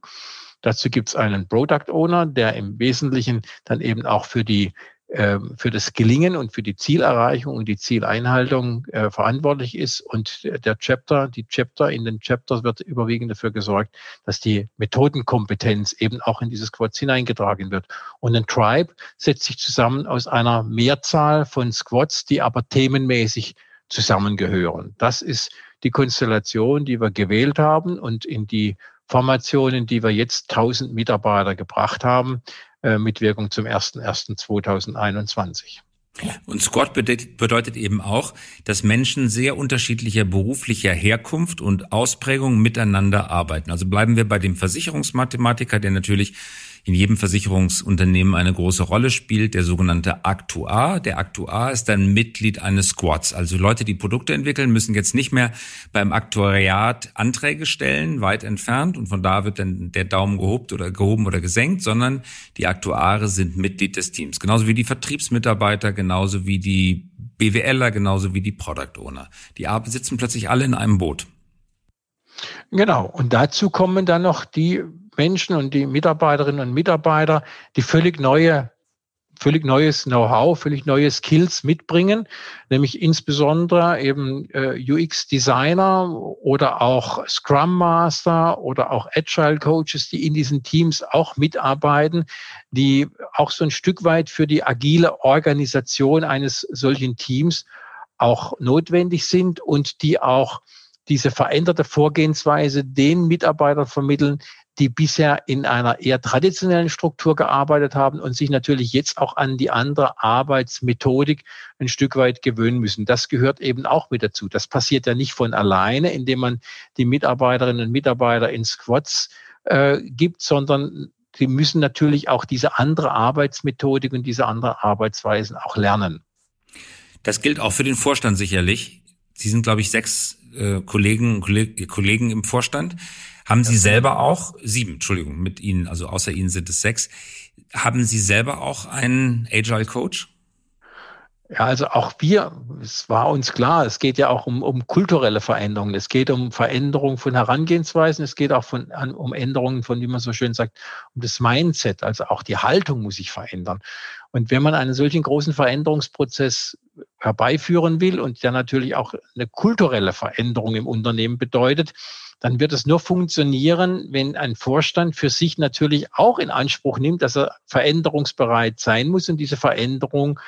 Dazu 0.63 0.91
gibt 0.91 1.11
es 1.11 1.17
einen 1.17 1.49
Product 1.49 1.91
Owner, 1.91 2.27
der 2.27 2.55
im 2.55 2.79
Wesentlichen 2.79 3.43
dann 3.65 3.81
eben 3.81 4.07
auch 4.07 4.25
für 4.25 4.45
die 4.45 4.73
ähm, 5.09 5.55
für 5.57 5.71
das 5.71 5.93
Gelingen 5.93 6.35
und 6.35 6.53
für 6.53 6.65
die 6.65 6.75
Zielerreichung 6.75 7.55
und 7.55 7.69
die 7.69 7.77
Zieleinhaltung 7.77 8.85
äh, 8.87 9.09
verantwortlich 9.09 9.79
ist. 9.79 10.01
Und 10.01 10.43
der 10.43 10.77
Chapter, 10.79 11.29
die 11.29 11.47
Chapter, 11.47 11.93
in 11.93 12.05
den 12.05 12.19
Chapters 12.19 12.65
wird 12.65 12.81
überwiegend 12.81 13.31
dafür 13.31 13.53
gesorgt, 13.53 13.97
dass 14.25 14.41
die 14.41 14.69
Methodenkompetenz 14.79 15.93
eben 16.01 16.21
auch 16.23 16.43
in 16.43 16.51
dieses 16.51 16.69
Squads 16.69 16.99
hineingetragen 16.99 17.71
wird. 17.71 17.87
Und 18.19 18.35
ein 18.35 18.47
Tribe 18.47 18.95
setzt 19.17 19.45
sich 19.45 19.59
zusammen 19.59 20.09
aus 20.09 20.27
einer 20.27 20.65
Mehrzahl 20.65 21.47
von 21.47 21.71
Squads, 21.71 22.25
die 22.25 22.43
aber 22.43 22.69
themenmäßig 22.69 23.55
zusammengehören. 23.89 24.97
Das 24.99 25.23
ist 25.23 25.53
die 25.85 25.91
Konstellation, 25.91 26.85
die 26.85 27.01
wir 27.01 27.13
gewählt 27.13 27.61
haben 27.61 28.01
und 28.01 28.25
in 28.25 28.49
die 28.49 28.77
Formationen, 29.09 29.87
die 29.87 30.03
wir 30.03 30.11
jetzt 30.11 30.51
1000 30.51 30.93
Mitarbeiter 30.93 31.55
gebracht 31.55 32.05
haben, 32.05 32.43
äh, 32.83 32.99
mit 32.99 33.21
Wirkung 33.21 33.51
zum 33.51 33.67
01.01.2021. 33.67 35.81
Und 36.47 36.63
Squad 36.63 36.95
bedeutet 36.95 37.77
eben 37.77 38.01
auch, 38.01 38.33
dass 38.65 38.83
Menschen 38.83 39.29
sehr 39.29 39.57
unterschiedlicher 39.57 40.25
beruflicher 40.25 40.93
Herkunft 40.93 41.61
und 41.61 41.93
Ausprägung 41.93 42.59
miteinander 42.59 43.31
arbeiten. 43.31 43.71
Also 43.71 43.87
bleiben 43.87 44.17
wir 44.17 44.27
bei 44.27 44.39
dem 44.39 44.57
Versicherungsmathematiker, 44.57 45.79
der 45.79 45.91
natürlich 45.91 46.35
in 46.87 46.95
jedem 46.95 47.17
Versicherungsunternehmen 47.17 48.37
eine 48.37 48.53
große 48.53 48.85
Rolle 48.85 49.11
spielt, 49.11 49.55
der 49.55 49.65
sogenannte 49.65 50.25
Aktuar. 50.25 51.01
Der 51.01 51.19
Aktuar 51.19 51.73
ist 51.73 51.89
dann 51.89 52.15
Mitglied 52.15 52.63
eines 52.63 52.91
Squads. 52.91 53.33
Also 53.33 53.59
Leute, 53.59 53.85
die 53.85 53.97
Produkte 53.97 54.35
entwickeln, 54.35 54.71
müssen 54.71 54.95
jetzt 54.95 55.13
nicht 55.13 55.33
mehr 55.33 55.51
beim 55.93 56.13
Aktuariat 56.13 57.11
Anträge 57.15 57.67
stellen, 57.67 58.21
weit 58.21 58.45
entfernt. 58.45 58.97
Und 58.97 59.09
von 59.09 59.21
da 59.21 59.45
wird 59.45 59.59
dann 59.59 59.91
der 59.91 60.05
Daumen 60.05 60.39
gehoben 60.39 60.67
oder 60.73 60.93
gehoben 60.93 61.27
oder 61.27 61.41
gesenkt, 61.41 61.83
sondern 61.83 62.23
die 62.57 62.69
Aktuare 62.69 63.27
sind 63.27 63.57
Mitglied 63.57 63.97
des 63.97 64.13
Teams. 64.13 64.39
Genauso 64.39 64.69
wie 64.69 64.75
die 64.75 64.85
Vertriebsmitarbeiter, 64.85 65.93
genauso 65.93 66.47
wie 66.47 66.61
die 66.61 67.11
BWLer, 67.37 67.91
genauso 67.91 68.33
wie 68.33 68.41
die 68.41 68.53
Product 68.53 69.01
Owner. 69.01 69.29
Die 69.59 69.67
sitzen 69.87 70.19
plötzlich 70.19 70.51
alle 70.51 70.65
in 70.65 70.75
einem 70.75 70.99
Boot. 70.99 71.27
Genau. 72.71 73.07
Und 73.07 73.33
dazu 73.33 73.71
kommen 73.71 74.07
dann 74.07 74.23
noch 74.23 74.45
die 74.45 74.85
Menschen 75.17 75.57
und 75.57 75.75
die 75.75 75.87
Mitarbeiterinnen 75.87 76.61
und 76.61 76.75
Mitarbeiter, 76.75 77.43
die 77.77 77.83
völlig 77.83 78.21
neue 78.21 78.71
völlig 79.39 79.65
neues 79.65 80.05
Know-how, 80.05 80.59
völlig 80.59 80.87
neue 80.87 81.11
Skills 81.11 81.63
mitbringen, 81.63 82.27
nämlich 82.71 83.01
insbesondere 83.03 84.01
eben 84.01 84.49
äh, 84.51 84.83
UX-Designer 84.91 86.11
oder 86.11 86.81
auch 86.81 87.27
Scrum 87.29 87.75
Master 87.77 88.59
oder 88.59 88.91
auch 88.91 89.09
Agile 89.15 89.59
Coaches, 89.59 90.09
die 90.09 90.27
in 90.27 90.35
diesen 90.35 90.63
Teams 90.63 91.03
auch 91.03 91.37
mitarbeiten, 91.37 92.25
die 92.71 93.09
auch 93.35 93.51
so 93.51 93.65
ein 93.65 93.71
Stück 93.71 94.05
weit 94.05 94.31
für 94.31 94.47
die 94.47 94.65
agile 94.65 95.21
Organisation 95.21 96.25
eines 96.25 96.61
solchen 96.71 97.17
Teams 97.17 97.65
auch 98.19 98.55
notwendig 98.59 99.27
sind 99.27 99.61
und 99.61 100.03
die 100.03 100.21
auch 100.21 100.63
diese 101.09 101.31
veränderte 101.31 101.85
Vorgehensweise 101.85 102.83
den 102.83 103.29
Mitarbeitern 103.29 103.87
vermitteln, 103.87 104.39
die 104.79 104.89
bisher 104.89 105.45
in 105.47 105.65
einer 105.65 106.01
eher 106.01 106.21
traditionellen 106.21 106.91
Struktur 106.91 107.35
gearbeitet 107.35 107.95
haben 107.95 108.21
und 108.21 108.35
sich 108.35 108.51
natürlich 108.51 108.93
jetzt 108.93 109.19
auch 109.19 109.37
an 109.37 109.57
die 109.57 109.71
andere 109.71 110.23
Arbeitsmethodik 110.23 111.45
ein 111.79 111.89
Stück 111.89 112.17
weit 112.17 112.43
gewöhnen 112.43 112.79
müssen. 112.79 113.07
Das 113.07 113.29
gehört 113.29 113.61
eben 113.61 113.87
auch 113.87 114.11
mit 114.11 114.23
dazu. 114.23 114.49
Das 114.49 114.67
passiert 114.67 115.07
ja 115.07 115.15
nicht 115.15 115.33
von 115.33 115.55
alleine, 115.55 116.13
indem 116.13 116.41
man 116.41 116.61
die 116.99 117.07
Mitarbeiterinnen 117.07 117.87
und 117.87 117.93
Mitarbeiter 117.93 118.51
in 118.51 118.65
Squads 118.65 119.31
äh, 119.65 120.01
gibt, 120.03 120.43
sondern 120.43 121.13
die 121.39 121.47
müssen 121.47 121.81
natürlich 121.81 122.29
auch 122.29 122.45
diese 122.45 122.79
andere 122.79 123.13
Arbeitsmethodik 123.13 124.13
und 124.13 124.25
diese 124.27 124.47
andere 124.47 124.85
Arbeitsweisen 124.85 125.57
auch 125.57 125.77
lernen. 125.77 126.23
Das 127.23 127.41
gilt 127.41 127.61
auch 127.61 127.73
für 127.73 127.85
den 127.85 127.97
Vorstand 127.97 128.39
sicherlich. 128.39 129.03
Sie 129.35 129.49
sind, 129.49 129.63
glaube 129.63 129.81
ich, 129.81 129.91
sechs 129.91 130.39
äh, 130.57 130.83
Kollegen, 130.85 131.41
Kollegen 131.41 132.31
im 132.31 132.45
Vorstand. 132.45 132.97
Haben 133.45 133.63
Sie 133.63 133.77
selber 133.77 134.19
auch, 134.19 134.55
sieben, 134.63 134.95
Entschuldigung, 134.95 135.39
mit 135.39 135.61
Ihnen, 135.61 135.87
also 135.87 136.09
außer 136.09 136.33
Ihnen 136.33 136.49
sind 136.49 136.69
es 136.69 136.81
sechs, 136.81 137.09
haben 137.73 138.05
Sie 138.05 138.19
selber 138.19 138.61
auch 138.61 138.87
einen 138.87 139.49
Agile 139.53 139.85
Coach? 139.85 140.36
Ja, 141.49 141.61
also 141.61 141.87
auch 141.87 142.15
wir, 142.19 142.51
es 142.83 143.09
war 143.09 143.29
uns 143.29 143.53
klar, 143.53 143.87
es 143.87 144.01
geht 144.01 144.19
ja 144.19 144.29
auch 144.31 144.49
um, 144.49 144.65
um 144.65 144.85
kulturelle 144.89 145.41
Veränderungen, 145.41 145.95
es 145.95 146.09
geht 146.09 146.29
um 146.29 146.51
Veränderungen 146.51 147.19
von 147.19 147.35
Herangehensweisen, 147.35 148.25
es 148.25 148.35
geht 148.35 148.53
auch 148.53 148.65
von, 148.65 148.91
um 149.17 149.33
Änderungen 149.33 149.85
von, 149.85 150.01
wie 150.01 150.09
man 150.09 150.19
so 150.19 150.33
schön 150.33 150.55
sagt, 150.55 150.77
um 151.15 151.23
das 151.23 151.39
Mindset, 151.39 152.03
also 152.03 152.25
auch 152.25 152.43
die 152.43 152.57
Haltung 152.57 153.03
muss 153.03 153.17
sich 153.17 153.31
verändern. 153.31 153.79
Und 154.33 154.51
wenn 154.51 154.63
man 154.63 154.75
einen 154.75 154.93
solchen 154.93 155.23
großen 155.23 155.53
Veränderungsprozess 155.53 156.77
herbeiführen 157.19 158.01
will 158.01 158.19
und 158.19 158.43
der 158.43 158.51
natürlich 158.51 158.97
auch 158.97 159.15
eine 159.37 159.47
kulturelle 159.47 160.13
Veränderung 160.13 160.75
im 160.75 160.89
Unternehmen 160.89 161.39
bedeutet, 161.39 161.93
dann 162.41 162.59
wird 162.59 162.73
es 162.73 162.87
nur 162.87 162.99
funktionieren, 163.01 164.09
wenn 164.11 164.37
ein 164.37 164.57
Vorstand 164.57 165.17
für 165.17 165.31
sich 165.31 165.59
natürlich 165.59 166.13
auch 166.13 166.39
in 166.39 166.51
Anspruch 166.51 166.99
nimmt, 166.99 167.23
dass 167.23 167.37
er 167.37 167.55
veränderungsbereit 167.67 168.81
sein 168.81 169.09
muss 169.09 169.29
und 169.29 169.39
diese 169.39 169.57
Veränderung 169.57 170.41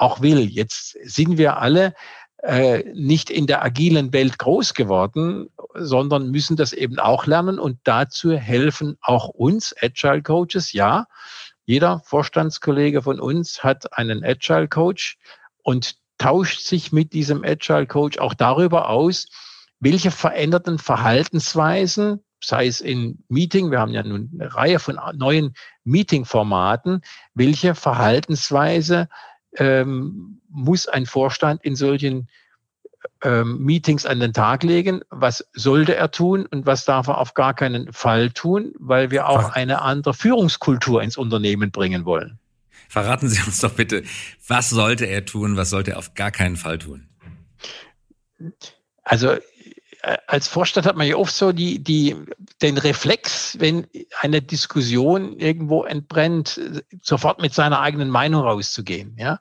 auch 0.00 0.20
will. 0.20 0.48
Jetzt 0.48 0.96
sind 1.02 1.38
wir 1.38 1.58
alle 1.58 1.94
äh, 2.42 2.84
nicht 2.94 3.28
in 3.28 3.46
der 3.46 3.62
agilen 3.62 4.12
Welt 4.12 4.38
groß 4.38 4.72
geworden, 4.74 5.50
sondern 5.74 6.30
müssen 6.30 6.56
das 6.56 6.72
eben 6.72 6.98
auch 6.98 7.26
lernen 7.26 7.58
und 7.58 7.78
dazu 7.84 8.32
helfen 8.32 8.96
auch 9.02 9.28
uns 9.28 9.74
Agile 9.82 10.22
Coaches. 10.22 10.72
Ja, 10.72 11.06
jeder 11.66 12.00
Vorstandskollege 12.00 13.02
von 13.02 13.20
uns 13.20 13.62
hat 13.62 13.96
einen 13.96 14.24
Agile 14.24 14.68
Coach 14.68 15.18
und 15.62 15.96
tauscht 16.16 16.60
sich 16.60 16.92
mit 16.92 17.12
diesem 17.12 17.44
Agile 17.44 17.86
Coach 17.86 18.18
auch 18.18 18.34
darüber 18.34 18.88
aus, 18.88 19.26
welche 19.78 20.10
veränderten 20.10 20.78
Verhaltensweisen, 20.78 22.24
sei 22.42 22.66
es 22.66 22.80
in 22.80 23.22
Meeting, 23.28 23.70
wir 23.70 23.80
haben 23.80 23.92
ja 23.92 24.02
nun 24.02 24.30
eine 24.32 24.54
Reihe 24.54 24.78
von 24.78 24.98
neuen 25.14 25.54
Meeting-Formaten, 25.84 27.02
welche 27.34 27.74
Verhaltensweise 27.74 29.08
ähm, 29.56 30.40
muss 30.48 30.86
ein 30.88 31.06
Vorstand 31.06 31.64
in 31.64 31.76
solchen 31.76 32.28
ähm, 33.22 33.58
Meetings 33.58 34.06
an 34.06 34.20
den 34.20 34.32
Tag 34.32 34.62
legen, 34.62 35.02
was 35.10 35.46
sollte 35.52 35.94
er 35.94 36.10
tun 36.10 36.46
und 36.46 36.66
was 36.66 36.84
darf 36.84 37.08
er 37.08 37.18
auf 37.18 37.34
gar 37.34 37.54
keinen 37.54 37.92
Fall 37.92 38.30
tun, 38.30 38.72
weil 38.78 39.10
wir 39.10 39.28
auch 39.28 39.50
eine 39.52 39.82
andere 39.82 40.14
Führungskultur 40.14 41.02
ins 41.02 41.16
Unternehmen 41.16 41.70
bringen 41.70 42.04
wollen. 42.04 42.38
Verraten 42.88 43.28
Sie 43.28 43.40
uns 43.42 43.60
doch 43.60 43.74
bitte, 43.74 44.02
was 44.48 44.70
sollte 44.70 45.04
er 45.04 45.24
tun, 45.24 45.56
was 45.56 45.70
sollte 45.70 45.92
er 45.92 45.98
auf 45.98 46.14
gar 46.14 46.30
keinen 46.30 46.56
Fall 46.56 46.78
tun? 46.78 47.08
Also 49.04 49.36
als 50.26 50.48
Vorstand 50.48 50.86
hat 50.86 50.96
man 50.96 51.06
ja 51.06 51.16
oft 51.16 51.34
so 51.34 51.52
die, 51.52 51.82
die, 51.82 52.16
den 52.62 52.78
Reflex, 52.78 53.56
wenn 53.58 53.86
eine 54.20 54.40
Diskussion 54.40 55.38
irgendwo 55.38 55.84
entbrennt, 55.84 56.60
sofort 57.02 57.40
mit 57.40 57.52
seiner 57.52 57.80
eigenen 57.80 58.08
Meinung 58.08 58.42
rauszugehen. 58.42 59.16
Ja? 59.18 59.38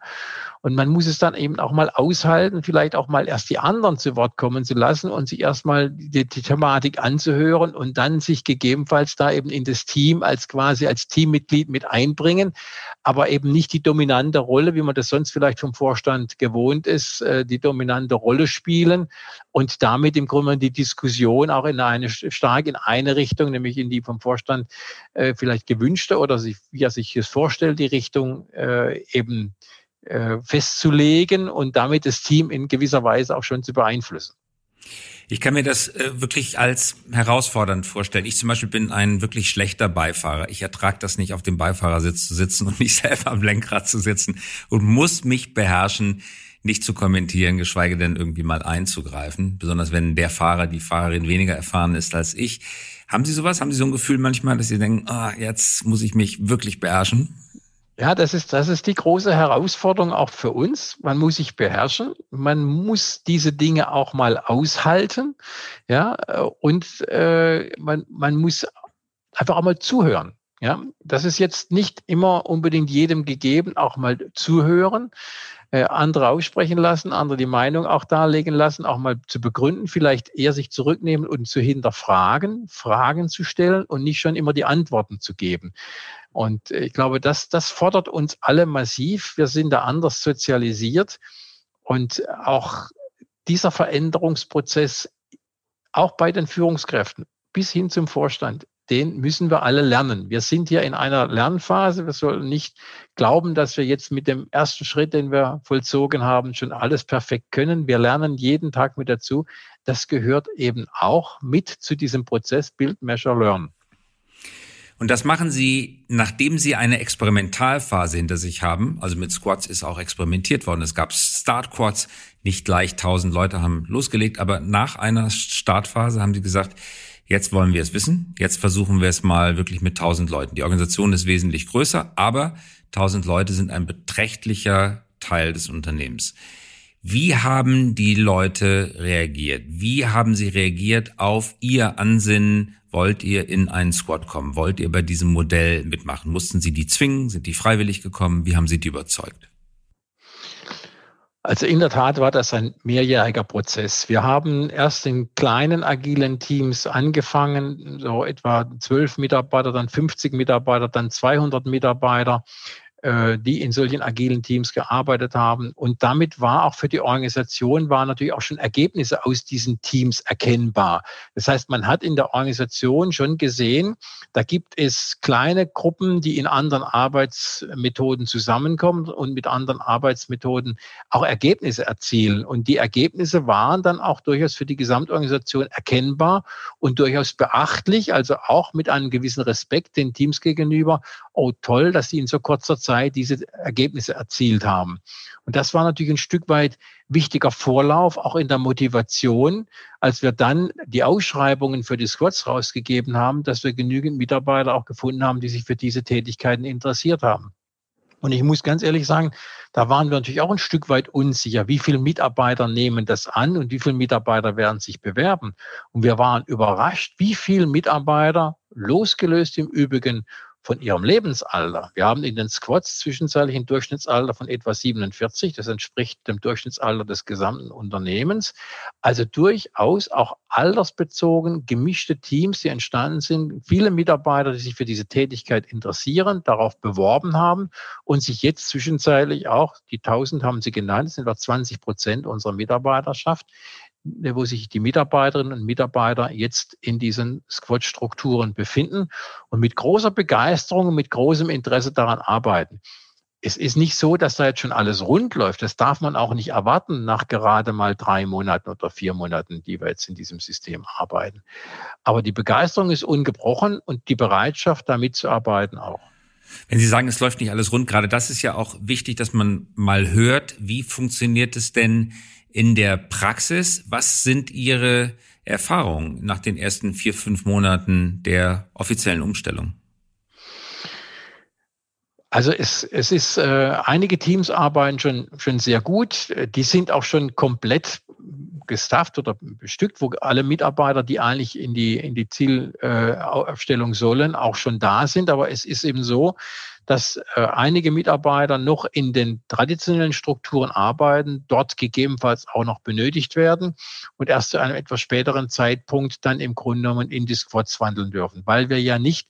Und 0.61 0.75
man 0.75 0.89
muss 0.89 1.07
es 1.07 1.19
dann 1.19 1.35
eben 1.35 1.57
auch 1.59 1.71
mal 1.71 1.89
aushalten, 1.89 2.63
vielleicht 2.63 2.93
auch 2.93 3.07
mal 3.07 3.29
erst 3.29 3.49
die 3.49 3.59
anderen 3.59 3.97
zu 3.97 4.17
Wort 4.17 4.35
kommen 4.35 4.65
zu 4.65 4.73
lassen 4.73 5.09
und 5.09 5.29
sich 5.29 5.39
erstmal 5.39 5.89
die, 5.89 6.27
die 6.27 6.41
Thematik 6.41 6.99
anzuhören 6.99 7.73
und 7.73 7.97
dann 7.97 8.19
sich 8.19 8.43
gegebenenfalls 8.43 9.15
da 9.15 9.31
eben 9.31 9.49
in 9.49 9.63
das 9.63 9.85
Team 9.85 10.21
als 10.21 10.49
quasi 10.49 10.85
als 10.85 11.07
Teammitglied 11.07 11.69
mit 11.69 11.89
einbringen, 11.89 12.51
aber 13.03 13.29
eben 13.29 13.53
nicht 13.53 13.71
die 13.71 13.81
dominante 13.81 14.39
Rolle, 14.39 14.75
wie 14.75 14.81
man 14.81 14.95
das 14.95 15.07
sonst 15.07 15.31
vielleicht 15.31 15.61
vom 15.61 15.73
Vorstand 15.73 16.37
gewohnt 16.37 16.87
ist, 16.87 17.21
äh, 17.21 17.45
die 17.45 17.59
dominante 17.59 18.15
Rolle 18.15 18.45
spielen 18.45 19.07
und 19.51 19.81
damit 19.81 20.17
im 20.17 20.27
Grunde 20.27 20.48
die 20.57 20.71
Diskussion 20.71 21.49
auch 21.49 21.65
in 21.65 21.79
eine 21.79 22.09
stark 22.09 22.67
in 22.67 22.75
eine 22.75 23.15
Richtung, 23.15 23.51
nämlich 23.51 23.77
in 23.77 23.89
die 23.89 24.01
vom 24.01 24.19
Vorstand 24.19 24.71
äh, 25.13 25.35
vielleicht 25.35 25.67
gewünschte 25.67 26.17
oder 26.17 26.39
sich, 26.39 26.57
wie 26.71 26.83
er 26.83 26.89
sich 26.89 27.15
es 27.15 27.27
vorstellt, 27.27 27.77
die 27.79 27.85
Richtung 27.85 28.49
äh, 28.53 29.03
eben 29.11 29.55
äh, 30.05 30.37
festzulegen 30.41 31.49
und 31.49 31.75
damit 31.75 32.05
das 32.05 32.23
Team 32.23 32.49
in 32.49 32.67
gewisser 32.67 33.03
Weise 33.03 33.35
auch 33.35 33.43
schon 33.43 33.63
zu 33.63 33.73
beeinflussen. 33.73 34.33
Ich 35.31 35.39
kann 35.39 35.53
mir 35.53 35.63
das 35.63 35.89
äh, 35.89 36.21
wirklich 36.21 36.57
als 36.57 36.95
herausfordernd 37.11 37.85
vorstellen. 37.85 38.25
Ich 38.25 38.35
zum 38.35 38.49
Beispiel 38.49 38.69
bin 38.69 38.91
ein 38.91 39.21
wirklich 39.21 39.51
schlechter 39.51 39.87
Beifahrer. 39.87 40.49
Ich 40.49 40.63
ertrage 40.63 40.97
das 40.99 41.19
nicht, 41.19 41.33
auf 41.33 41.43
dem 41.43 41.57
Beifahrersitz 41.57 42.27
zu 42.27 42.33
sitzen 42.33 42.65
und 42.65 42.79
nicht 42.79 42.95
selber 43.01 43.29
am 43.31 43.43
Lenkrad 43.43 43.87
zu 43.87 43.99
sitzen 43.99 44.39
und 44.69 44.83
muss 44.83 45.23
mich 45.23 45.53
beherrschen, 45.53 46.23
nicht 46.63 46.83
zu 46.83 46.93
kommentieren, 46.93 47.57
geschweige 47.57 47.97
denn 47.97 48.15
irgendwie 48.15 48.43
mal 48.43 48.61
einzugreifen. 48.61 49.57
Besonders 49.57 49.91
wenn 49.91 50.15
der 50.15 50.29
Fahrer, 50.29 50.67
die 50.67 50.79
Fahrerin 50.79 51.27
weniger 51.27 51.55
erfahren 51.55 51.95
ist 51.95 52.15
als 52.15 52.33
ich. 52.33 52.61
Haben 53.07 53.25
Sie 53.25 53.33
sowas? 53.33 53.61
Haben 53.61 53.71
Sie 53.71 53.77
so 53.77 53.85
ein 53.85 53.91
Gefühl 53.91 54.17
manchmal, 54.17 54.57
dass 54.57 54.67
Sie 54.67 54.77
denken, 54.77 55.09
ah, 55.09 55.33
jetzt 55.37 55.85
muss 55.85 56.01
ich 56.01 56.15
mich 56.15 56.49
wirklich 56.49 56.79
beherrschen? 56.79 57.33
Ja, 57.99 58.15
das 58.15 58.33
ist, 58.33 58.53
das 58.53 58.69
ist 58.69 58.87
die 58.87 58.93
große 58.93 59.35
Herausforderung 59.35 60.13
auch 60.13 60.29
für 60.29 60.51
uns. 60.51 60.97
Man 61.01 61.17
muss 61.17 61.35
sich 61.35 61.57
beherrschen. 61.57 62.13
Man 62.29 62.63
muss 62.63 63.23
diese 63.23 63.51
Dinge 63.51 63.91
auch 63.91 64.13
mal 64.13 64.37
aushalten. 64.37 65.35
Ja, 65.89 66.13
und 66.61 67.01
äh, 67.09 67.69
man, 67.77 68.05
man 68.09 68.37
muss 68.37 68.65
einfach 69.33 69.57
auch 69.57 69.63
mal 69.63 69.79
zuhören. 69.79 70.33
Ja, 70.61 70.83
das 70.99 71.23
ist 71.23 71.39
jetzt 71.39 71.71
nicht 71.71 72.03
immer 72.05 72.45
unbedingt 72.45 72.89
jedem 72.89 73.23
gegeben, 73.23 73.77
auch 73.77 73.95
mal 73.95 74.17
zuhören, 74.33 75.11
äh, 75.71 75.83
andere 75.83 76.27
aussprechen 76.27 76.77
lassen, 76.77 77.13
andere 77.13 77.37
die 77.37 77.45
Meinung 77.45 77.85
auch 77.85 78.03
darlegen 78.03 78.53
lassen, 78.53 78.85
auch 78.85 78.97
mal 78.97 79.21
zu 79.27 79.39
begründen, 79.39 79.87
vielleicht 79.87 80.29
eher 80.29 80.51
sich 80.51 80.69
zurücknehmen 80.69 81.25
und 81.25 81.47
zu 81.47 81.61
hinterfragen, 81.61 82.67
Fragen 82.67 83.29
zu 83.29 83.45
stellen 83.45 83.85
und 83.85 84.03
nicht 84.03 84.19
schon 84.19 84.35
immer 84.35 84.51
die 84.51 84.65
Antworten 84.65 85.21
zu 85.21 85.33
geben. 85.33 85.73
Und 86.31 86.71
ich 86.71 86.91
glaube, 86.91 87.21
das, 87.21 87.47
das 87.47 87.71
fordert 87.71 88.09
uns 88.09 88.37
alle 88.41 88.65
massiv. 88.65 89.37
Wir 89.37 89.47
sind 89.47 89.69
da 89.71 89.83
anders 89.83 90.21
sozialisiert. 90.21 91.19
Und 91.83 92.23
auch 92.43 92.89
dieser 93.47 93.71
Veränderungsprozess, 93.71 95.09
auch 95.91 96.17
bei 96.17 96.31
den 96.31 96.47
Führungskräften 96.47 97.25
bis 97.53 97.71
hin 97.71 97.89
zum 97.89 98.07
Vorstand, 98.07 98.67
den 98.89 99.19
müssen 99.19 99.49
wir 99.49 99.63
alle 99.63 99.81
lernen. 99.81 100.29
Wir 100.29 100.41
sind 100.41 100.69
hier 100.69 100.81
in 100.81 100.93
einer 100.93 101.27
Lernphase. 101.27 102.05
Wir 102.05 102.13
sollen 102.13 102.49
nicht 102.49 102.77
glauben, 103.15 103.53
dass 103.53 103.77
wir 103.77 103.85
jetzt 103.85 104.11
mit 104.11 104.27
dem 104.27 104.47
ersten 104.51 104.85
Schritt, 104.85 105.13
den 105.13 105.31
wir 105.31 105.61
vollzogen 105.63 106.23
haben, 106.23 106.53
schon 106.53 106.71
alles 106.71 107.03
perfekt 107.03 107.51
können. 107.51 107.87
Wir 107.87 107.99
lernen 107.99 108.35
jeden 108.35 108.71
Tag 108.71 108.97
mit 108.97 109.09
dazu. 109.09 109.45
Das 109.85 110.07
gehört 110.07 110.47
eben 110.55 110.85
auch 110.93 111.41
mit 111.41 111.69
zu 111.69 111.95
diesem 111.95 112.25
Prozess 112.25 112.71
Build, 112.71 113.01
Measure, 113.01 113.37
Learn. 113.37 113.73
Und 114.99 115.09
das 115.09 115.23
machen 115.23 115.49
Sie, 115.49 116.03
nachdem 116.09 116.57
Sie 116.57 116.75
eine 116.75 116.99
Experimentalphase 116.99 118.17
hinter 118.17 118.35
sich 118.35 118.63
haben. 118.63 118.97
Also 118.99 119.15
mit 119.15 119.31
Squads 119.31 119.65
ist 119.65 119.83
auch 119.83 119.97
experimentiert 119.97 120.67
worden. 120.67 120.81
Es 120.81 120.93
gab 120.93 121.13
Start-Quads, 121.13 122.09
nicht 122.43 122.65
gleich 122.65 122.91
1000 122.91 123.33
Leute 123.33 123.61
haben 123.61 123.85
losgelegt, 123.87 124.39
aber 124.39 124.59
nach 124.59 124.97
einer 124.97 125.29
Startphase 125.29 126.21
haben 126.21 126.33
Sie 126.33 126.41
gesagt, 126.41 126.77
jetzt 127.29 127.53
wollen 127.53 127.73
wir 127.73 127.81
es 127.81 127.93
wissen. 127.93 128.35
Jetzt 128.37 128.59
versuchen 128.59 128.99
wir 128.99 129.07
es 129.07 129.23
mal 129.23 129.55
wirklich 129.55 129.81
mit 129.81 129.99
1000 129.99 130.29
Leuten. 130.29 130.55
Die 130.55 130.63
Organisation 130.63 131.13
ist 131.13 131.25
wesentlich 131.25 131.67
größer, 131.67 132.11
aber 132.15 132.55
1000 132.87 133.25
Leute 133.25 133.53
sind 133.53 133.71
ein 133.71 133.85
beträchtlicher 133.85 135.05
Teil 135.19 135.53
des 135.53 135.69
Unternehmens. 135.69 136.33
Wie 137.01 137.35
haben 137.35 137.95
die 137.95 138.15
Leute 138.15 138.95
reagiert? 138.97 139.63
Wie 139.67 140.05
haben 140.05 140.35
sie 140.35 140.49
reagiert 140.49 141.17
auf 141.17 141.55
ihr 141.61 141.97
Ansinnen? 141.97 142.75
Wollt 142.91 143.23
ihr 143.23 143.47
in 143.47 143.69
einen 143.69 143.93
Squad 143.93 144.27
kommen? 144.27 144.55
Wollt 144.55 144.79
ihr 144.79 144.91
bei 144.91 145.01
diesem 145.01 145.31
Modell 145.31 145.85
mitmachen? 145.85 146.31
Mussten 146.31 146.59
sie 146.59 146.73
die 146.73 146.87
zwingen? 146.87 147.29
Sind 147.29 147.45
die 147.45 147.53
freiwillig 147.53 148.01
gekommen? 148.01 148.45
Wie 148.45 148.55
haben 148.55 148.67
sie 148.67 148.79
die 148.79 148.87
überzeugt? 148.89 149.48
Also 151.49 151.65
in 151.65 151.79
der 151.79 151.89
Tat 151.89 152.19
war 152.19 152.29
das 152.29 152.53
ein 152.53 152.75
mehrjähriger 152.83 153.43
Prozess. 153.43 154.07
Wir 154.07 154.21
haben 154.21 154.69
erst 154.69 155.07
in 155.07 155.33
kleinen 155.33 155.83
agilen 155.83 156.37
Teams 156.37 156.85
angefangen, 156.85 157.97
so 157.99 158.23
etwa 158.23 158.69
zwölf 158.77 159.17
Mitarbeiter, 159.17 159.71
dann 159.71 159.89
50 159.89 160.31
Mitarbeiter, 160.33 160.87
dann 160.89 161.09
200 161.09 161.65
Mitarbeiter. 161.65 162.43
Äh, 163.01 163.39
die 163.39 163.61
in 163.61 163.71
solchen 163.71 164.01
agilen 164.01 164.43
Teams 164.43 164.73
gearbeitet 164.73 165.33
haben. 165.33 165.71
Und 165.73 166.03
damit 166.03 166.41
war 166.41 166.65
auch 166.65 166.75
für 166.75 166.89
die 166.89 166.99
Organisation, 166.99 167.89
waren 167.89 168.09
natürlich 168.09 168.33
auch 168.33 168.41
schon 168.41 168.57
Ergebnisse 168.57 169.25
aus 169.25 169.45
diesen 169.45 169.79
Teams 169.79 170.19
erkennbar. 170.19 171.03
Das 171.33 171.47
heißt, 171.47 171.69
man 171.69 171.87
hat 171.87 172.03
in 172.03 172.17
der 172.17 172.33
Organisation 172.33 173.13
schon 173.13 173.37
gesehen, 173.37 173.95
da 174.33 174.43
gibt 174.43 174.73
es 174.75 175.21
kleine 175.21 175.65
Gruppen, 175.65 176.19
die 176.19 176.37
in 176.37 176.45
anderen 176.45 176.83
Arbeitsmethoden 176.83 178.25
zusammenkommen 178.25 179.07
und 179.07 179.33
mit 179.33 179.47
anderen 179.47 179.79
Arbeitsmethoden 179.79 180.77
auch 181.09 181.23
Ergebnisse 181.23 181.85
erzielen. 181.85 182.43
Und 182.43 182.67
die 182.67 182.77
Ergebnisse 182.77 183.47
waren 183.47 183.81
dann 183.81 184.01
auch 184.01 184.19
durchaus 184.19 184.55
für 184.55 184.65
die 184.65 184.75
Gesamtorganisation 184.75 185.67
erkennbar 185.67 186.43
und 186.79 186.99
durchaus 186.99 187.31
beachtlich, 187.31 188.13
also 188.13 188.35
auch 188.47 188.73
mit 188.73 188.89
einem 188.89 189.09
gewissen 189.09 189.41
Respekt 189.41 189.95
den 189.95 190.11
Teams 190.11 190.41
gegenüber. 190.41 190.99
Oh, 191.31 191.53
toll, 191.61 191.93
dass 191.93 192.09
sie 192.09 192.19
in 192.19 192.27
so 192.27 192.41
kurzer 192.41 192.75
Zeit 192.75 192.88
Zeit 192.89 193.15
diese 193.15 193.47
Ergebnisse 193.53 194.15
erzielt 194.15 194.65
haben. 194.65 194.99
Und 195.45 195.55
das 195.55 195.75
war 195.75 195.83
natürlich 195.83 196.11
ein 196.11 196.17
Stück 196.17 196.49
weit 196.49 196.79
wichtiger 197.07 197.51
Vorlauf, 197.51 198.17
auch 198.17 198.35
in 198.35 198.47
der 198.47 198.57
Motivation, 198.57 199.67
als 199.99 200.23
wir 200.23 200.31
dann 200.31 200.71
die 200.87 201.03
Ausschreibungen 201.03 201.83
für 201.83 201.97
die 201.97 202.07
Squads 202.07 202.47
rausgegeben 202.47 203.15
haben, 203.15 203.43
dass 203.43 203.63
wir 203.63 203.73
genügend 203.73 204.17
Mitarbeiter 204.17 204.73
auch 204.73 204.85
gefunden 204.85 205.23
haben, 205.23 205.39
die 205.39 205.49
sich 205.49 205.65
für 205.65 205.75
diese 205.75 206.03
Tätigkeiten 206.03 206.65
interessiert 206.65 207.21
haben. 207.21 207.53
Und 208.21 208.31
ich 208.31 208.43
muss 208.43 208.63
ganz 208.63 208.83
ehrlich 208.83 209.05
sagen, 209.05 209.31
da 209.71 209.87
waren 209.87 210.09
wir 210.09 210.17
natürlich 210.17 210.41
auch 210.41 210.51
ein 210.51 210.57
Stück 210.57 210.89
weit 210.89 211.09
unsicher, 211.09 211.67
wie 211.67 211.79
viele 211.79 211.99
Mitarbeiter 211.99 212.67
nehmen 212.67 213.05
das 213.05 213.27
an 213.27 213.55
und 213.55 213.71
wie 213.71 213.79
viele 213.79 213.95
Mitarbeiter 213.95 214.57
werden 214.57 214.79
sich 214.79 214.99
bewerben. 214.99 215.53
Und 215.91 216.03
wir 216.03 216.17
waren 216.17 216.43
überrascht, 216.47 217.13
wie 217.17 217.35
viele 217.35 217.67
Mitarbeiter, 217.67 218.57
losgelöst 218.71 219.57
im 219.57 219.67
Übrigen 219.67 220.25
von 220.61 220.81
ihrem 220.81 221.03
Lebensalter. 221.03 221.91
Wir 221.95 222.05
haben 222.05 222.23
in 222.23 222.35
den 222.35 222.49
Squads 222.49 222.99
zwischenzeitlich 222.99 223.55
ein 223.55 223.65
Durchschnittsalter 223.65 224.33
von 224.33 224.47
etwa 224.47 224.73
47. 224.73 225.53
Das 225.53 225.67
entspricht 225.67 226.27
dem 226.27 226.39
Durchschnittsalter 226.39 227.05
des 227.05 227.25
gesamten 227.25 227.71
Unternehmens. 227.71 228.53
Also 229.01 229.25
durchaus 229.25 230.09
auch 230.09 230.37
altersbezogen 230.49 231.65
gemischte 231.65 232.17
Teams, 232.17 232.59
die 232.59 232.67
entstanden 232.67 233.21
sind. 233.21 233.65
Viele 233.65 233.91
Mitarbeiter, 233.91 234.51
die 234.51 234.59
sich 234.59 234.75
für 234.75 234.85
diese 234.85 235.05
Tätigkeit 235.05 235.65
interessieren, 235.65 236.41
darauf 236.43 236.79
beworben 236.79 237.37
haben 237.37 237.69
und 238.03 238.21
sich 238.21 238.41
jetzt 238.41 238.67
zwischenzeitlich 238.67 239.47
auch, 239.47 239.75
die 239.91 239.97
1000 239.97 240.43
haben 240.43 240.61
Sie 240.61 240.71
genannt, 240.71 241.11
sind 241.11 241.23
etwa 241.23 241.35
20 241.35 241.79
Prozent 241.79 242.27
unserer 242.27 242.53
Mitarbeiterschaft, 242.53 243.45
wo 244.03 244.45
sich 244.45 244.69
die 244.69 244.79
Mitarbeiterinnen 244.79 245.53
und 245.53 245.65
Mitarbeiter 245.65 246.31
jetzt 246.31 246.77
in 246.81 246.99
diesen 246.99 247.43
Squad-Strukturen 247.49 248.53
befinden 248.53 249.09
und 249.49 249.59
mit 249.59 249.75
großer 249.75 250.11
Begeisterung 250.11 250.87
und 250.87 250.95
mit 250.95 251.09
großem 251.09 251.49
Interesse 251.49 251.91
daran 251.91 252.19
arbeiten. 252.19 252.81
Es 253.41 253.55
ist 253.55 253.77
nicht 253.77 253.95
so, 253.95 254.17
dass 254.17 254.35
da 254.35 254.47
jetzt 254.47 254.59
schon 254.59 254.73
alles 254.73 255.01
rund 255.01 255.33
läuft. 255.35 255.61
Das 255.61 255.77
darf 255.77 256.01
man 256.01 256.17
auch 256.17 256.33
nicht 256.33 256.49
erwarten 256.49 257.05
nach 257.05 257.27
gerade 257.27 257.71
mal 257.71 257.95
drei 257.95 258.25
Monaten 258.25 258.69
oder 258.69 258.89
vier 258.89 259.13
Monaten, 259.13 259.63
die 259.63 259.79
wir 259.79 259.87
jetzt 259.87 260.09
in 260.09 260.15
diesem 260.15 260.41
System 260.41 260.85
arbeiten. 260.97 261.41
Aber 262.03 262.21
die 262.21 262.33
Begeisterung 262.33 262.91
ist 262.91 263.03
ungebrochen 263.03 263.79
und 263.85 264.09
die 264.09 264.15
Bereitschaft, 264.15 264.89
da 264.89 264.97
mitzuarbeiten 264.97 265.77
auch. 265.77 266.01
Wenn 266.67 266.79
Sie 266.79 266.87
sagen, 266.87 267.07
es 267.07 267.19
läuft 267.19 267.39
nicht 267.39 267.51
alles 267.51 267.71
rund, 267.71 267.87
gerade 267.87 268.07
das 268.07 268.29
ist 268.29 268.41
ja 268.41 268.55
auch 268.55 268.75
wichtig, 268.81 269.15
dass 269.15 269.33
man 269.33 269.67
mal 269.75 270.11
hört, 270.11 270.55
wie 270.59 270.83
funktioniert 270.83 271.55
es 271.55 271.71
denn 271.71 272.13
in 272.51 272.75
der 272.75 272.97
Praxis. 272.97 273.85
Was 273.87 274.23
sind 274.23 274.51
Ihre 274.51 275.13
Erfahrungen 275.45 276.23
nach 276.23 276.39
den 276.39 276.57
ersten 276.57 276.93
vier, 276.93 277.13
fünf 277.13 277.45
Monaten 277.45 278.21
der 278.23 278.69
offiziellen 278.73 279.21
Umstellung? 279.21 279.73
Also 282.31 282.51
es, 282.51 282.83
es 282.83 283.11
ist, 283.11 283.37
äh, 283.37 283.75
einige 283.83 284.19
Teams 284.19 284.51
arbeiten 284.51 284.99
schon, 284.99 285.27
schon 285.37 285.57
sehr 285.57 285.81
gut. 285.81 286.33
Die 286.53 286.63
sind 286.63 286.91
auch 286.91 287.01
schon 287.01 287.35
komplett 287.35 288.01
gestafft 288.67 289.17
oder 289.17 289.35
bestückt, 289.41 289.99
wo 289.99 290.11
alle 290.21 290.43
Mitarbeiter, 290.43 291.01
die 291.01 291.19
eigentlich 291.19 291.57
in 291.57 291.73
die, 291.73 291.97
in 291.97 292.13
die 292.13 292.29
Zielaufstellung 292.29 293.95
sollen, 293.95 294.35
auch 294.35 294.55
schon 294.55 294.77
da 294.77 295.07
sind. 295.07 295.31
Aber 295.31 295.49
es 295.49 295.65
ist 295.65 295.83
eben 295.83 296.03
so, 296.03 296.35
dass 296.89 297.17
äh, 297.35 297.41
einige 297.41 297.91
Mitarbeiter 297.91 298.57
noch 298.57 298.85
in 298.91 299.13
den 299.13 299.43
traditionellen 299.47 300.11
Strukturen 300.11 300.71
arbeiten, 300.71 301.45
dort 301.47 301.77
gegebenenfalls 301.77 302.47
auch 302.51 302.63
noch 302.63 302.79
benötigt 302.79 303.35
werden 303.35 303.75
und 304.17 304.27
erst 304.27 304.49
zu 304.49 304.57
einem 304.57 304.75
etwas 304.75 304.99
späteren 304.99 305.49
Zeitpunkt 305.49 306.25
dann 306.25 306.39
im 306.39 306.55
Grunde 306.55 306.81
genommen 306.81 307.11
in 307.11 307.27
die 307.27 307.35
Squads 307.35 307.79
wandeln 307.79 308.09
dürfen, 308.09 308.41
weil 308.45 308.69
wir 308.69 308.81
ja 308.81 308.97
nicht 308.97 309.27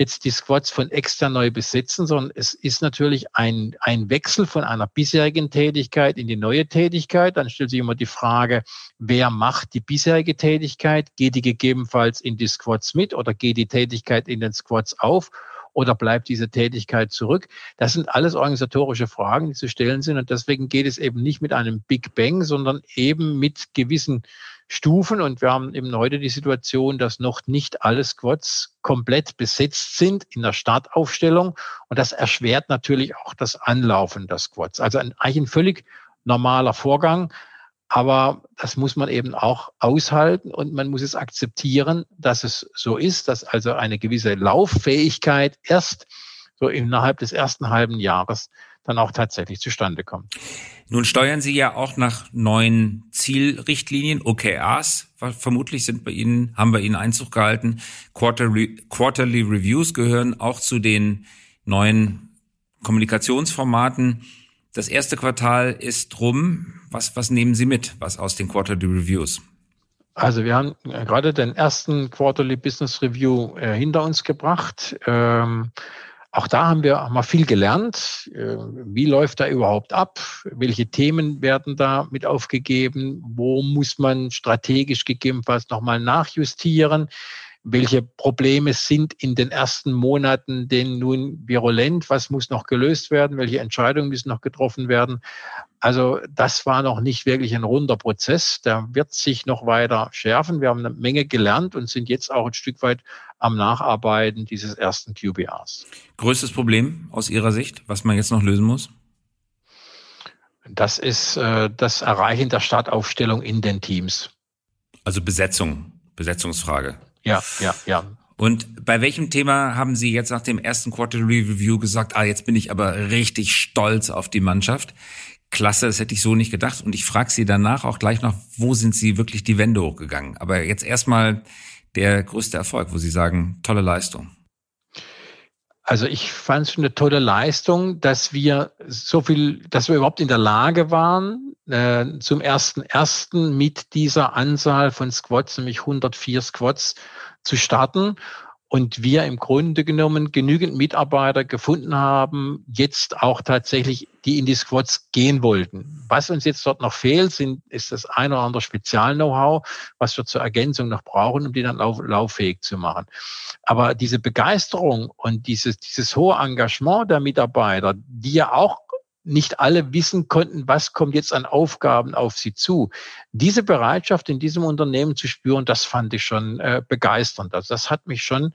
jetzt 0.00 0.24
die 0.24 0.30
Squads 0.30 0.72
von 0.72 0.90
extern 0.90 1.34
neu 1.34 1.52
besetzen, 1.52 2.08
sondern 2.08 2.32
es 2.34 2.54
ist 2.54 2.82
natürlich 2.82 3.26
ein, 3.34 3.76
ein 3.78 4.10
Wechsel 4.10 4.44
von 4.44 4.64
einer 4.64 4.88
bisherigen 4.88 5.48
Tätigkeit 5.48 6.18
in 6.18 6.26
die 6.26 6.36
neue 6.36 6.66
Tätigkeit. 6.66 7.36
Dann 7.36 7.48
stellt 7.48 7.70
sich 7.70 7.78
immer 7.78 7.94
die 7.94 8.06
Frage, 8.06 8.64
wer 8.98 9.30
macht 9.30 9.74
die 9.74 9.80
bisherige 9.80 10.36
Tätigkeit? 10.36 11.14
Geht 11.14 11.36
die 11.36 11.40
gegebenenfalls 11.40 12.20
in 12.20 12.36
die 12.36 12.48
Squads 12.48 12.94
mit 12.94 13.14
oder 13.14 13.32
geht 13.32 13.58
die 13.58 13.68
Tätigkeit 13.68 14.26
in 14.26 14.40
den 14.40 14.52
Squads 14.52 14.98
auf? 14.98 15.30
Oder 15.76 15.94
bleibt 15.94 16.28
diese 16.28 16.48
Tätigkeit 16.48 17.12
zurück? 17.12 17.48
Das 17.76 17.92
sind 17.92 18.08
alles 18.08 18.34
organisatorische 18.34 19.06
Fragen, 19.06 19.48
die 19.48 19.52
zu 19.52 19.68
stellen 19.68 20.00
sind. 20.00 20.16
Und 20.16 20.30
deswegen 20.30 20.70
geht 20.70 20.86
es 20.86 20.96
eben 20.96 21.22
nicht 21.22 21.42
mit 21.42 21.52
einem 21.52 21.82
Big 21.82 22.14
Bang, 22.14 22.42
sondern 22.44 22.80
eben 22.94 23.38
mit 23.38 23.74
gewissen 23.74 24.22
Stufen. 24.68 25.20
Und 25.20 25.42
wir 25.42 25.52
haben 25.52 25.74
eben 25.74 25.94
heute 25.94 26.18
die 26.18 26.30
Situation, 26.30 26.96
dass 26.96 27.20
noch 27.20 27.42
nicht 27.46 27.82
alle 27.82 28.02
Squads 28.04 28.78
komplett 28.80 29.36
besetzt 29.36 29.98
sind 29.98 30.24
in 30.30 30.40
der 30.40 30.54
Startaufstellung. 30.54 31.58
Und 31.88 31.98
das 31.98 32.12
erschwert 32.12 32.70
natürlich 32.70 33.14
auch 33.14 33.34
das 33.34 33.56
Anlaufen 33.56 34.28
der 34.28 34.38
Squads. 34.38 34.80
Also 34.80 34.96
ein, 34.96 35.12
eigentlich 35.18 35.36
ein 35.36 35.46
völlig 35.46 35.84
normaler 36.24 36.72
Vorgang. 36.72 37.30
Aber 37.88 38.42
das 38.56 38.76
muss 38.76 38.96
man 38.96 39.08
eben 39.08 39.34
auch 39.34 39.70
aushalten 39.78 40.52
und 40.52 40.72
man 40.72 40.88
muss 40.88 41.02
es 41.02 41.14
akzeptieren, 41.14 42.04
dass 42.18 42.42
es 42.42 42.68
so 42.74 42.96
ist, 42.96 43.28
dass 43.28 43.44
also 43.44 43.72
eine 43.72 43.98
gewisse 43.98 44.34
Lauffähigkeit 44.34 45.58
erst 45.62 46.06
so 46.58 46.68
innerhalb 46.68 47.18
des 47.18 47.32
ersten 47.32 47.68
halben 47.68 48.00
Jahres 48.00 48.50
dann 48.86 48.98
auch 48.98 49.12
tatsächlich 49.12 49.60
zustande 49.60 50.04
kommt. 50.04 50.32
Nun 50.88 51.04
steuern 51.04 51.40
Sie 51.40 51.54
ja 51.54 51.74
auch 51.74 51.96
nach 51.96 52.28
neuen 52.32 53.04
Zielrichtlinien, 53.10 54.22
OKRs, 54.22 55.08
vermutlich 55.16 55.84
sind 55.84 56.04
bei 56.04 56.12
Ihnen, 56.12 56.54
haben 56.56 56.72
bei 56.72 56.80
Ihnen 56.80 56.94
Einzug 56.94 57.32
gehalten. 57.32 57.80
Quarterly, 58.14 58.86
Quarterly 58.88 59.42
Reviews 59.42 59.94
gehören 59.94 60.40
auch 60.40 60.60
zu 60.60 60.78
den 60.78 61.26
neuen 61.64 62.36
Kommunikationsformaten. 62.84 64.22
Das 64.76 64.88
erste 64.88 65.16
Quartal 65.16 65.72
ist 65.72 66.20
rum. 66.20 66.74
Was, 66.90 67.16
was 67.16 67.30
nehmen 67.30 67.54
Sie 67.54 67.64
mit, 67.64 67.94
was 67.98 68.18
aus 68.18 68.36
den 68.36 68.46
Quarterly 68.46 68.84
Reviews? 68.84 69.40
Also 70.12 70.44
wir 70.44 70.54
haben 70.54 70.74
äh, 70.84 71.06
gerade 71.06 71.32
den 71.32 71.56
ersten 71.56 72.10
Quarterly 72.10 72.56
Business 72.56 73.00
Review 73.00 73.56
äh, 73.56 73.72
hinter 73.72 74.02
uns 74.04 74.22
gebracht. 74.22 74.94
Ähm, 75.06 75.70
auch 76.30 76.46
da 76.46 76.66
haben 76.66 76.82
wir 76.82 77.08
mal 77.10 77.22
viel 77.22 77.46
gelernt. 77.46 78.30
Äh, 78.34 78.58
wie 78.84 79.06
läuft 79.06 79.40
da 79.40 79.48
überhaupt 79.48 79.94
ab? 79.94 80.20
Welche 80.44 80.84
Themen 80.90 81.40
werden 81.40 81.76
da 81.76 82.06
mit 82.10 82.26
aufgegeben? 82.26 83.22
Wo 83.26 83.62
muss 83.62 83.98
man 83.98 84.30
strategisch 84.30 85.06
gegebenenfalls 85.06 85.70
nochmal 85.70 86.00
nachjustieren? 86.00 87.08
Welche 87.68 88.00
Probleme 88.00 88.72
sind 88.74 89.12
in 89.14 89.34
den 89.34 89.50
ersten 89.50 89.92
Monaten 89.92 90.68
denn 90.68 91.00
nun 91.00 91.42
virulent, 91.46 92.08
was 92.08 92.30
muss 92.30 92.48
noch 92.48 92.64
gelöst 92.64 93.10
werden, 93.10 93.38
welche 93.38 93.58
Entscheidungen 93.58 94.08
müssen 94.08 94.28
noch 94.28 94.40
getroffen 94.40 94.86
werden. 94.86 95.20
Also 95.80 96.20
das 96.30 96.64
war 96.64 96.84
noch 96.84 97.00
nicht 97.00 97.26
wirklich 97.26 97.56
ein 97.56 97.64
runder 97.64 97.96
Prozess. 97.96 98.60
Der 98.60 98.86
wird 98.92 99.12
sich 99.12 99.46
noch 99.46 99.66
weiter 99.66 100.08
schärfen. 100.12 100.60
Wir 100.60 100.68
haben 100.68 100.78
eine 100.78 100.90
Menge 100.90 101.24
gelernt 101.24 101.74
und 101.74 101.88
sind 101.88 102.08
jetzt 102.08 102.30
auch 102.30 102.46
ein 102.46 102.54
Stück 102.54 102.82
weit 102.82 103.00
am 103.40 103.56
Nacharbeiten 103.56 104.44
dieses 104.44 104.74
ersten 104.74 105.14
QBRs. 105.14 105.86
Größtes 106.18 106.52
Problem 106.52 107.08
aus 107.10 107.28
Ihrer 107.28 107.50
Sicht, 107.50 107.82
was 107.88 108.04
man 108.04 108.14
jetzt 108.14 108.30
noch 108.30 108.44
lösen 108.44 108.64
muss? 108.64 108.90
Das 110.68 110.98
ist 110.98 111.36
äh, 111.36 111.68
das 111.76 112.02
Erreichen 112.02 112.48
der 112.48 112.60
Startaufstellung 112.60 113.42
in 113.42 113.60
den 113.60 113.80
Teams. 113.80 114.30
Also 115.02 115.20
Besetzung, 115.20 115.92
Besetzungsfrage. 116.14 117.00
Ja, 117.26 117.42
ja, 117.60 117.74
ja. 117.86 118.04
Und 118.36 118.84
bei 118.84 119.00
welchem 119.00 119.30
Thema 119.30 119.76
haben 119.76 119.96
Sie 119.96 120.12
jetzt 120.12 120.30
nach 120.30 120.42
dem 120.42 120.58
ersten 120.58 120.90
Quarterly 120.90 121.40
Review 121.40 121.78
gesagt, 121.78 122.14
ah, 122.16 122.24
jetzt 122.24 122.44
bin 122.44 122.54
ich 122.54 122.70
aber 122.70 123.10
richtig 123.10 123.56
stolz 123.56 124.10
auf 124.10 124.28
die 124.28 124.40
Mannschaft? 124.40 124.94
Klasse, 125.50 125.86
das 125.86 126.00
hätte 126.00 126.12
ich 126.12 126.20
so 126.20 126.34
nicht 126.34 126.50
gedacht. 126.50 126.82
Und 126.84 126.94
ich 126.94 127.04
frage 127.06 127.30
Sie 127.30 127.46
danach 127.46 127.84
auch 127.84 127.98
gleich 127.98 128.20
noch, 128.20 128.34
wo 128.56 128.74
sind 128.74 128.94
Sie 128.94 129.16
wirklich 129.16 129.42
die 129.42 129.56
Wände 129.56 129.80
hochgegangen? 129.80 130.36
Aber 130.36 130.62
jetzt 130.62 130.84
erstmal 130.84 131.42
der 131.94 132.22
größte 132.22 132.58
Erfolg, 132.58 132.92
wo 132.92 132.98
Sie 132.98 133.10
sagen, 133.10 133.58
tolle 133.62 133.80
Leistung. 133.80 134.35
Also 135.88 136.06
ich 136.06 136.32
fand 136.32 136.68
es 136.68 136.76
eine 136.76 136.94
tolle 136.94 137.20
Leistung, 137.20 138.00
dass 138.00 138.32
wir 138.32 138.72
so 138.88 139.20
viel, 139.20 139.62
dass 139.70 139.88
wir 139.88 139.94
überhaupt 139.94 140.18
in 140.18 140.26
der 140.26 140.36
Lage 140.36 140.90
waren, 140.90 141.54
äh, 141.68 142.18
zum 142.18 142.40
ersten 142.40 142.82
ersten 142.82 143.56
mit 143.56 143.94
dieser 143.94 144.34
Anzahl 144.34 144.90
von 144.90 145.12
Squats, 145.12 145.58
nämlich 145.58 145.80
104 145.82 146.42
Squats, 146.42 146.96
zu 147.44 147.56
starten 147.56 148.16
und 148.68 149.02
wir 149.02 149.24
im 149.24 149.36
Grunde 149.36 149.84
genommen 149.84 150.32
genügend 150.32 150.76
Mitarbeiter 150.76 151.44
gefunden 151.44 151.94
haben, 151.94 152.64
jetzt 152.72 153.22
auch 153.22 153.42
tatsächlich, 153.42 154.08
die 154.24 154.38
in 154.38 154.46
die 154.46 154.56
Squads 154.56 155.08
gehen 155.12 155.42
wollten. 155.42 156.04
Was 156.08 156.30
uns 156.30 156.44
jetzt 156.44 156.66
dort 156.66 156.80
noch 156.80 156.92
fehlt, 156.92 157.30
sind, 157.30 157.62
ist 157.68 157.92
das 157.92 158.06
ein 158.06 158.32
oder 158.32 158.42
andere 158.42 158.60
Spezial-Know-how, 158.60 159.66
was 159.98 160.16
wir 160.16 160.24
zur 160.24 160.40
Ergänzung 160.40 160.88
noch 160.88 161.02
brauchen, 161.02 161.46
um 161.46 161.52
die 161.52 161.62
dann 161.62 161.76
lauf, 161.76 162.00
lauffähig 162.02 162.60
zu 162.62 162.76
machen. 162.76 163.06
Aber 163.62 163.94
diese 163.94 164.18
Begeisterung 164.18 165.12
und 165.16 165.46
dieses, 165.46 165.78
dieses 165.78 166.16
hohe 166.16 166.36
Engagement 166.36 167.10
der 167.10 167.20
Mitarbeiter, 167.20 167.94
die 167.96 168.32
ja 168.32 168.52
auch 168.52 168.85
nicht 169.26 169.60
alle 169.60 169.92
wissen 169.92 170.28
konnten, 170.28 170.68
was 170.68 170.92
kommt 170.92 171.14
jetzt 171.14 171.32
an 171.32 171.44
Aufgaben 171.44 172.14
auf 172.14 172.36
sie 172.36 172.54
zu. 172.54 172.90
Diese 173.32 173.62
Bereitschaft 173.62 174.28
in 174.28 174.38
diesem 174.38 174.64
Unternehmen 174.64 175.16
zu 175.16 175.26
spüren, 175.26 175.64
das 175.64 175.84
fand 175.84 176.14
ich 176.14 176.24
schon 176.24 176.60
äh, 176.60 176.82
begeisternd. 176.88 177.54
Also 177.54 177.74
das 177.74 177.90
hat 177.90 178.06
mich 178.06 178.22
schon 178.22 178.52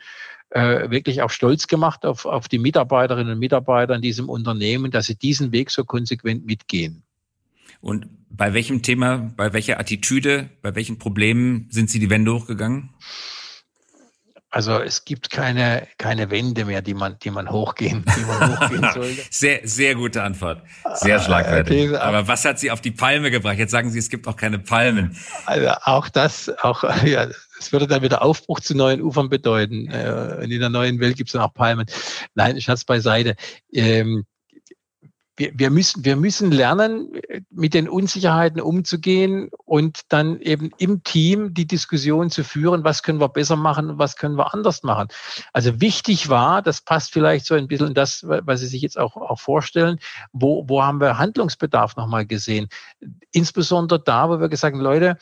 äh, 0.49 0.89
wirklich 0.89 1.21
auch 1.21 1.29
stolz 1.29 1.67
gemacht 1.67 2.05
auf, 2.05 2.25
auf 2.25 2.47
die 2.47 2.59
Mitarbeiterinnen 2.59 3.33
und 3.33 3.39
Mitarbeiter 3.39 3.95
in 3.95 4.01
diesem 4.01 4.29
Unternehmen, 4.29 4.91
dass 4.91 5.07
sie 5.07 5.15
diesen 5.15 5.51
Weg 5.51 5.71
so 5.71 5.83
konsequent 5.83 6.45
mitgehen. 6.45 7.03
Und 7.81 8.07
bei 8.29 8.53
welchem 8.53 8.81
Thema, 8.81 9.33
bei 9.35 9.53
welcher 9.53 9.79
Attitüde, 9.79 10.49
bei 10.61 10.75
welchen 10.75 10.99
Problemen 10.99 11.67
sind 11.71 11.89
Sie 11.89 11.99
die 11.99 12.09
Wände 12.09 12.33
hochgegangen? 12.33 12.91
Also 14.53 14.81
es 14.81 15.05
gibt 15.05 15.29
keine, 15.29 15.87
keine 15.97 16.29
Wände 16.29 16.65
mehr, 16.65 16.81
die 16.81 16.93
man, 16.93 17.17
die 17.19 17.31
man 17.31 17.49
hochgehen, 17.49 18.03
die 18.17 18.25
man 18.25 18.59
hochgehen 18.59 18.89
sollte. 18.93 19.21
sehr, 19.29 19.61
sehr 19.63 19.95
gute 19.95 20.21
Antwort. 20.23 20.61
Sehr 20.95 21.15
ah, 21.15 21.19
schlagfertig. 21.21 21.89
Okay, 21.89 21.95
Aber 21.95 22.27
was 22.27 22.43
hat 22.43 22.59
Sie 22.59 22.69
auf 22.69 22.81
die 22.81 22.91
Palme 22.91 23.31
gebracht? 23.31 23.57
Jetzt 23.57 23.71
sagen 23.71 23.89
Sie, 23.89 23.97
es 23.97 24.09
gibt 24.09 24.27
auch 24.27 24.35
keine 24.35 24.59
Palmen. 24.59 25.15
Also 25.45 25.69
auch 25.85 26.09
das, 26.09 26.51
auch, 26.63 26.83
ja, 27.05 27.27
es 27.59 27.71
würde 27.71 27.87
dann 27.87 28.01
wieder 28.01 28.21
Aufbruch 28.21 28.59
zu 28.59 28.75
neuen 28.75 29.01
Ufern 29.01 29.29
bedeuten. 29.29 29.87
Äh, 29.87 30.43
in 30.43 30.59
der 30.59 30.69
neuen 30.69 30.99
Welt 30.99 31.15
gibt 31.15 31.29
es 31.29 31.33
dann 31.33 31.43
auch 31.43 31.53
Palmen. 31.53 31.85
Nein, 32.35 32.59
Schatz 32.59 32.83
beiseite. 32.83 33.35
Ähm, 33.71 34.25
wir, 35.37 35.51
wir, 35.55 35.69
müssen, 35.69 36.03
wir 36.03 36.15
müssen 36.15 36.51
lernen, 36.51 37.09
mit 37.49 37.73
den 37.73 37.87
Unsicherheiten 37.87 38.59
umzugehen 38.61 39.49
und 39.65 40.01
dann 40.09 40.39
eben 40.41 40.71
im 40.77 41.03
Team 41.03 41.53
die 41.53 41.65
Diskussion 41.65 42.29
zu 42.29 42.43
führen, 42.43 42.83
was 42.83 43.01
können 43.01 43.19
wir 43.19 43.29
besser 43.29 43.55
machen 43.55 43.97
was 43.97 44.15
können 44.15 44.37
wir 44.37 44.53
anders 44.53 44.83
machen. 44.83 45.07
Also 45.53 45.79
wichtig 45.79 46.29
war, 46.29 46.61
das 46.61 46.81
passt 46.81 47.13
vielleicht 47.13 47.45
so 47.45 47.55
ein 47.55 47.67
bisschen 47.67 47.87
in 47.87 47.93
das, 47.93 48.23
was 48.23 48.59
Sie 48.59 48.67
sich 48.67 48.81
jetzt 48.81 48.97
auch, 48.97 49.15
auch 49.15 49.39
vorstellen, 49.39 49.99
wo, 50.33 50.67
wo 50.67 50.83
haben 50.83 50.99
wir 50.99 51.17
Handlungsbedarf 51.17 51.95
nochmal 51.95 52.25
gesehen? 52.25 52.67
Insbesondere 53.31 54.01
da, 54.01 54.29
wo 54.29 54.39
wir 54.39 54.49
gesagt 54.49 54.75
haben, 54.75 54.83
Leute, 54.83 55.17